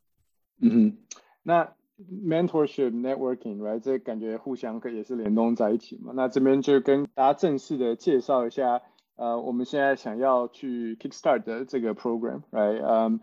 [0.63, 0.97] 嗯，
[1.43, 1.73] 那。
[2.07, 3.79] Mentorship networking，right？
[3.79, 6.13] 这感觉互相可也是联动在一起嘛。
[6.15, 8.81] 那这边就跟大家正式的介绍一下，
[9.15, 12.81] 呃，我们现在想要去 kickstart 的这个 program，right？
[12.83, 13.19] 嗯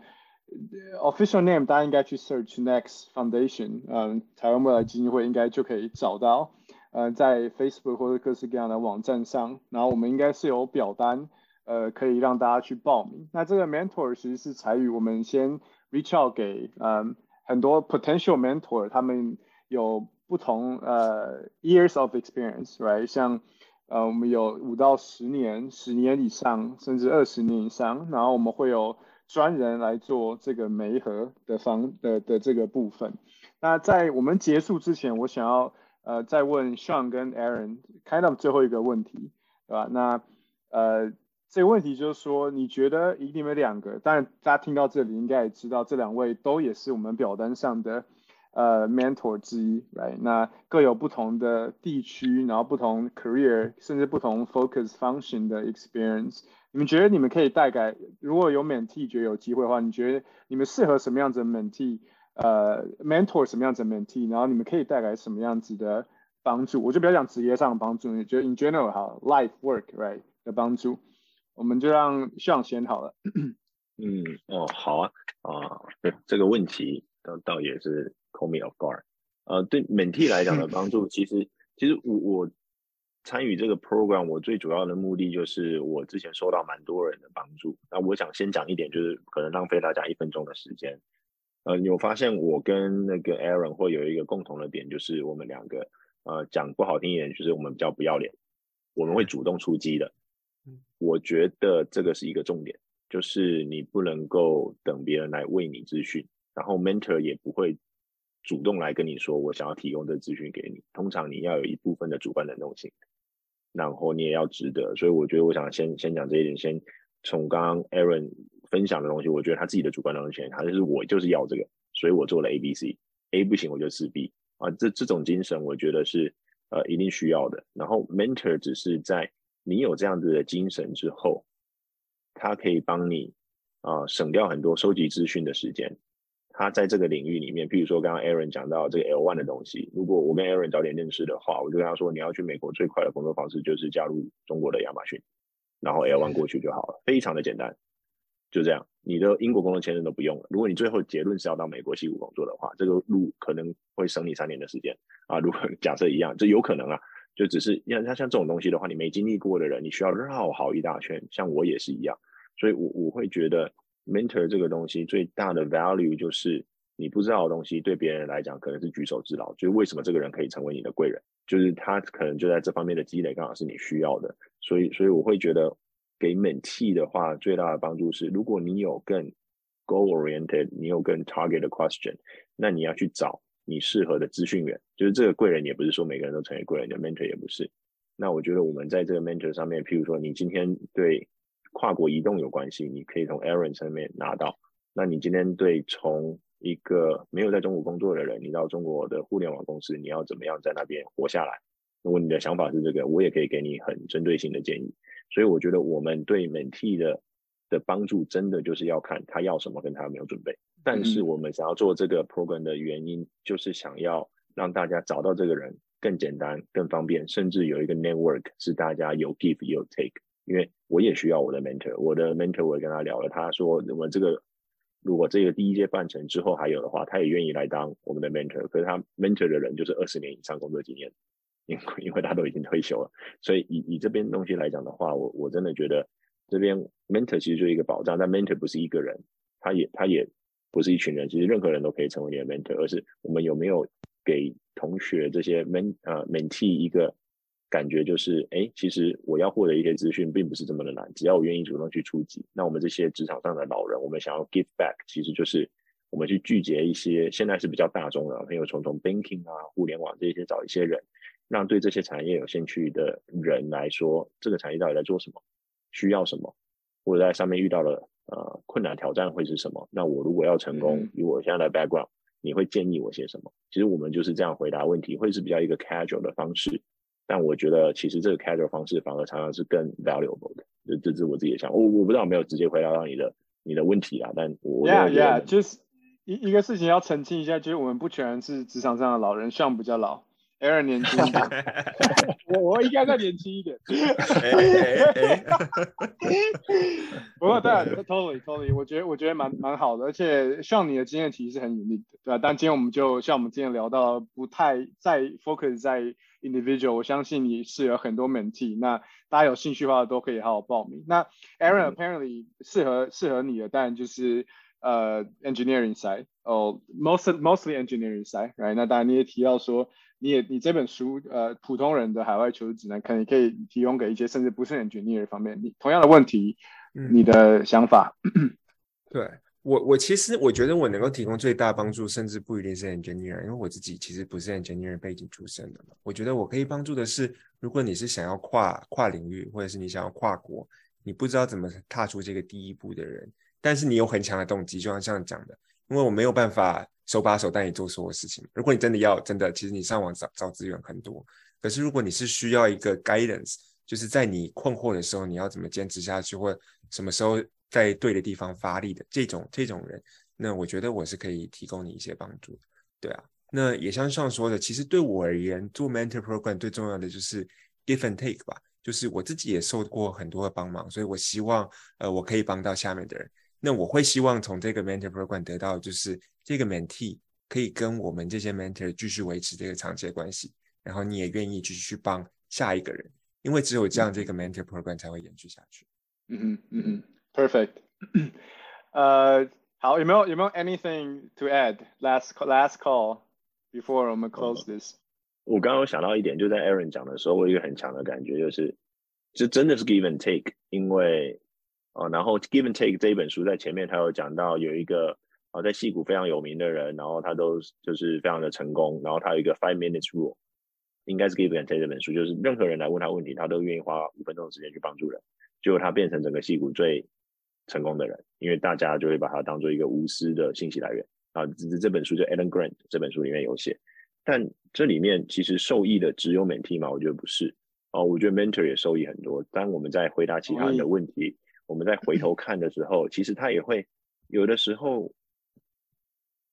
[1.01, 6.51] ，official name 大家应该去 search Next Foundation，嗯，台湾未来基金会应该就可以找到，
[6.91, 11.29] 呃，在 Facebook 或者各式各样的网站上，然后我们应该是有表单，
[11.65, 13.27] 呃，可以让大家去报名。
[13.33, 15.59] 那这个 mentor 其实是才于我们先
[15.91, 17.15] reach out 给，嗯。
[17.47, 19.37] 很多 potential mentor，他们
[19.69, 23.07] 有不同呃 years of experience，right？
[23.07, 23.39] 像
[23.87, 33.13] 呃我们有五到十年、十年以上，甚至二十年以上，然后我们会有专人来做这个媒合的方的的这个部分。
[33.61, 35.73] 那在我们结束之前，我想要
[36.03, 39.31] 呃再问 Sean 跟 Aaron，kind of 最后一个问题，
[39.67, 39.87] 对吧？
[39.89, 40.21] 那
[40.69, 41.13] 呃
[41.49, 48.05] 这个问题就是说，你觉得以你们两个，当然大家听到这里应该也知道，这两位都也是我们表单上的。
[48.51, 50.17] 呃，mentor 之一，right？
[50.19, 56.43] 那各有不同的地区，然后不同 career，甚至不同 focus function 的 experience。
[56.71, 61.99] 你们觉得你们可以带给，如果有 mentee 觉得有机会的话，你觉得你们适合什么样子的 mentee？
[62.33, 64.27] 呃，mentor 什么样子的 mentee？
[64.27, 66.07] 然后你们可以带来什么样子的
[66.41, 66.81] 帮助？
[66.81, 70.97] 我就不要讲职业上的帮助，你觉得 in general 好，life work，right 的帮助，
[71.57, 73.13] 我们就让向先好了。
[73.97, 75.81] 嗯，哦，好啊，啊，
[76.25, 78.13] 这个问题倒倒也是。
[78.33, 79.01] Call me off guard，
[79.45, 82.51] 呃，对 Mentee 来讲的帮助，其实其实我我
[83.23, 87.79] 参与这个 program，我最主要的目的就是我之前收到蛮多人的帮助。
[87.89, 91.01] 那我想先讲一点，就是可能浪费大家一分钟的时间。
[91.63, 95.89] 呃，有发现我跟那个 Aaron 会有一个共同的点，就是我们两个
[96.21, 98.35] 呃讲不好听一点，就是我们比较不要脸，
[98.93, 100.13] 我们会主动出击的。
[100.97, 102.77] 我觉得这个是一个重点，
[103.09, 107.77] 就是你不能够等别人来为你咨询，然后 mentor 也不会。
[108.43, 110.81] 主动来跟你说，我想要提供这资讯给你。
[110.93, 112.89] 通常你要有一部分的主观能动性，
[113.73, 114.95] 然后你也要值得。
[114.95, 116.55] 所以我觉得，我想先先讲这一点。
[116.55, 116.79] 先
[117.23, 118.29] 从刚刚 Aaron
[118.69, 124.71] 分享的东西，我觉得他自己的主观能动性，他就是我就是要这个，所以我做了 A、B、C，A 不行我就四 B 啊。
[124.71, 126.33] 这这种精神，我觉得是
[126.69, 127.65] 呃一定需要的。
[127.73, 129.29] 然后 Mentor 只是在
[129.67, 131.43] 你有这样子的精神之后，
[132.33, 133.33] 他可以帮你
[133.81, 135.97] 啊省掉很多收集资讯的时间。
[136.51, 145.21] 他在这个领域里面，譬如说刚刚 Aaron 讲到这个 L one 的东西，如果我跟 Aaron 早点认识的话，我就跟他说，你要去美国最快的工作方式就是加入中国的亚马逊，
[145.81, 147.75] 然后 L one 过去就好了，非常的简单，
[148.49, 150.47] 就这样，你的英国工作签证都不用了。
[150.49, 154.97] 如果你最后结论是要到美国西谷工作的话，这个路可能会省你三年的时间
[155.27, 155.39] 啊。
[155.39, 156.99] 如果 假设一样，这有可能啊，
[157.37, 162.17] 就只是像像像这种东西的话，你没经历过的人，你需要绕好一大圈，像我也是一样，
[162.59, 163.71] 所以我我会觉得。
[164.09, 166.63] mentor 这个东西最大的 value 就是
[166.95, 169.53] 你不知道的东西，对别人来讲可能是举手之劳。
[169.55, 174.33] 就是为什么这个人可以成为你的贵人，就是他可能就在这方面的积累刚好是你需要的。
[174.61, 175.75] 所以，所以我会觉得
[176.17, 179.29] 给 mentee 的话，最大的帮助是，如果你有更
[179.85, 182.15] goal oriented，你有更 target 的 question，
[182.55, 184.81] 那你要去找你适合的资讯源。
[184.95, 187.69] 就是这个贵人也不是说每个人都成为贵人的 mentor 也不是。
[188.15, 191.27] 那我觉得我们在这个 mentor 上面，譬如说你今天对。
[191.73, 194.57] 跨国移动有关系，你可以从 Aaron 上面拿到。
[194.93, 201.51] 那你今天对从一个没有在中国工作的人，你到中国的互联网公司，你要怎么样在那边活下来？
[202.01, 204.91] 如果你的想法是这个，我也可以给你很针对性的建议。
[205.29, 207.21] 所以我觉得我们对 Mentee 的
[207.69, 210.57] 的帮助，真的就是要看他要什么，跟他有没有准备。
[210.83, 220.21] 但是我们想要做这个 program 的原因，就是想要让大家找到这个人更简单、更方便，甚至有一个 network 是大家有 give 有 take。
[220.45, 224.41] 因为我也需要我的 mentor，我的 mentor 我也跟他聊了，他说我们这个
[225.01, 228.65] 如果这个第一届办成之后还有的话，他也愿意来当我们的 mentor。
[228.69, 231.11] 可是他 mentor 的人就是二十年以上工作经验，
[231.65, 233.11] 因因为他都已经退休了，
[233.41, 236.07] 所以以以这边东西来讲的话，我我真的觉得
[236.47, 236.77] 这边
[237.07, 239.19] mentor 其实就是一个保障，但 mentor 不是一个人，
[239.59, 240.27] 他也他也
[240.71, 243.87] 不是一群人，其实任何人都可以成为你的 mentor，而是我们有没有
[244.23, 247.13] 给同学这些 ment 呃 mentee 一个。
[247.69, 252.45] 感觉就是，哎，其实我要获得一些资讯，并不是这么的难，只要我愿意主动去出击。
[252.53, 255.69] 那我们这些职场上的老人，我们想要 give back，其实就是
[256.09, 260.97] 我们去聚集一些现在是比较大众的，朋友从从 banking 啊、互联网这些找一些人，
[261.49, 265.43] 让对这些产业有兴趣的人来说，这个产业到底在做什么，
[265.97, 266.55] 需要什么，
[267.03, 269.89] 或者在上面遇到了呃困难挑战会是什么？
[269.91, 272.09] 那我如果要成功，以我现在的 background，
[272.41, 273.51] 你会建议我些什么？
[273.71, 276.83] 其实我们就是这样回答问题，会是比较一个 casual 的方式。
[277.25, 280.63] 但我觉得，其实这个 casual 方式反而常常是更 valuable 的。
[280.85, 283.33] 这这是我自己的想，我我不知道有没有直接回答到你的
[283.63, 284.31] 你的问题啊。
[284.35, 285.79] 但我 yeah yeah，就是
[286.23, 290.23] 一一个事情要澄清一下，就是我们不全是职场上的老人，像比较老
[290.59, 291.43] ，Aaron 年轻一点，
[292.47, 293.77] 我我应该再年轻一点。
[297.39, 297.71] 不过对
[298.03, 302.39] ，totally totally，我觉得我觉得蛮蛮好的，而且像你的经验其实是很 unique 的，对吧？
[302.41, 306.15] 但今天我们就像我们今天聊到，不太在 focus 在。
[306.39, 311.03] individual，我相信你是有很多 mentee，那大家有兴趣的话都可以好好报名。
[311.07, 311.25] 那
[311.57, 314.45] Aaron apparently 适合适合你的，当然就是
[314.79, 318.75] 呃 engineering side，哦，most mostly engineering side，right？
[318.75, 319.89] 那当然你也提到说，
[320.19, 326.57] 你也你这本书呃普通人的海外求职指南，可能可以提供给一些甚至不是 engineer 方面，你同样的问题，
[326.91, 328.17] 你的想法？
[329.09, 329.29] 对。
[329.63, 335.93] 我我其实我觉得我能够提供最大帮助，甚至不一定是 engineer，因为我自己其实不是 engineer 背景出身的嘛。
[336.03, 340.65] 我觉得我可以帮助的是，如果你是想要跨跨领域，或者是你想要跨国，
[341.03, 345.59] 你不知道怎么踏出这个第一步的人，但是你有很强的动机，就像这样讲的，
[345.89, 348.47] 因为我没有办法手把手带你做所有事情。
[348.53, 351.25] 如果你真的要，真的，其实你上网找找资源很多。
[351.59, 353.55] 可是如果你是需要一个 guidance，
[353.85, 356.55] 就是在你困惑的时候，你要怎么坚持下去，或
[356.91, 357.43] 什么时候。
[357.69, 360.01] 在对的地方发力的这种这种人，
[360.37, 362.57] 那我觉得我是可以提供你一些帮助，
[362.97, 363.21] 对啊。
[363.51, 367.45] 那也像上说的，其实对我而言，做 mentor program 最重要的就是
[367.85, 373.29] give and take 吧，就是我自己也受过很多的帮忙，所以我希望呃我可以帮到下面的人。
[373.59, 377.17] 那我会希望从这个 mentor program 得到就是这个 mentee
[377.49, 380.53] 可以跟我们这些 mentor 继续维持这个长期的关系，
[380.83, 385.85] 然后你也愿意继续去帮下一个人，因为只有这样这个 mentor program 才会延续下去。
[386.27, 387.03] 嗯嗯，嗯哼。
[387.33, 387.69] Perfect，
[388.93, 389.47] 呃，
[389.77, 393.21] 好，有没有有没有 anything to add last last call
[393.71, 394.95] before 我们 close this？
[395.43, 398.75] 我刚刚想到一点，就在 Aaron 讲的时候，我有一个很强的感觉，就是
[399.33, 401.39] 这真的是 give and take，因为
[401.97, 405.17] 啊，然后 give and take 这一本书在前面他有讲到有一个
[405.51, 410.35] 啊在戏谷非常有名的人，然后他都就是非常的成功，然后他有一个 five minutes rule，
[411.05, 415.19] 应该是 give and take 这本书，就是任何人来问他问题，他都愿意花五分钟的时间去帮助人，
[415.63, 417.03] 结果他变成整个戏谷最
[417.65, 421.47] 成功的人，因为大家就会把他当做一个无私的信息来源啊。
[421.47, 423.75] 这这本书就 Alan Grant 这本书里面有写，
[424.23, 426.91] 但这里面其实受益的只有 mentee 吗？
[426.91, 427.55] 我觉得不是
[427.91, 428.03] 哦。
[428.03, 429.43] 我觉得 mentor 也受益很多。
[429.51, 431.35] 当我们在回答其他人的问题，
[431.67, 433.85] 我们在回头看的时候，其实他也会
[434.27, 435.11] 有的时候，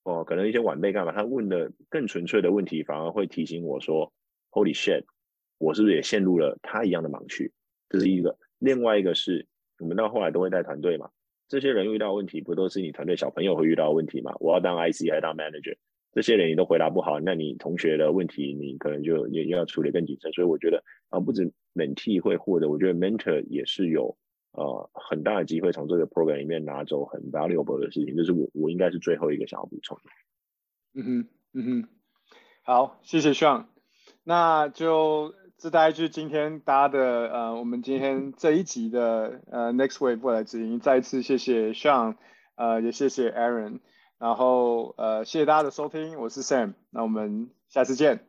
[0.03, 1.13] 哦，可能一些晚辈干嘛？
[1.13, 4.13] 他问的更纯粹的问题，反而会提醒我说
[4.51, 5.05] ：“Holy shit，
[5.57, 7.53] 我是不是也陷入了他一样的盲区？”
[7.89, 8.37] 这是一个。
[8.59, 9.47] 另外一个是。
[9.81, 11.11] 我们到后来都会带团队嘛，
[11.49, 14.33] 这些人遇到问题不都是你团队小朋友会遇到问题嘛？
[14.39, 15.77] 我要当 IC 还是当 manager？
[16.13, 20.33] 这些人你都回答不好，那你同学的问题你可能就也要处理更谨慎。
[20.33, 24.17] 所以我觉得啊，不止 mentee 会获得，我觉得 mentor 也是有
[24.55, 28.17] 呃很大的机会从这个 program 里面拿走很 valuable 的事情。
[28.17, 30.03] 就是我我应该是最后一个想要补充的。
[30.95, 31.89] 嗯哼，嗯哼，
[32.63, 33.67] 好，谢谢 Sean，
[34.25, 35.35] 那就。
[35.57, 40.79] 这大概就今天大家的呃，我们今天这一集的呃 Next Wave 未来之音。
[40.79, 42.17] 再一次谢谢 Sean，
[42.57, 43.79] 呃，也谢谢 Aaron，
[44.19, 48.27] 然后呃，谢谢大家的收听，我是 Sam，那我们下次见。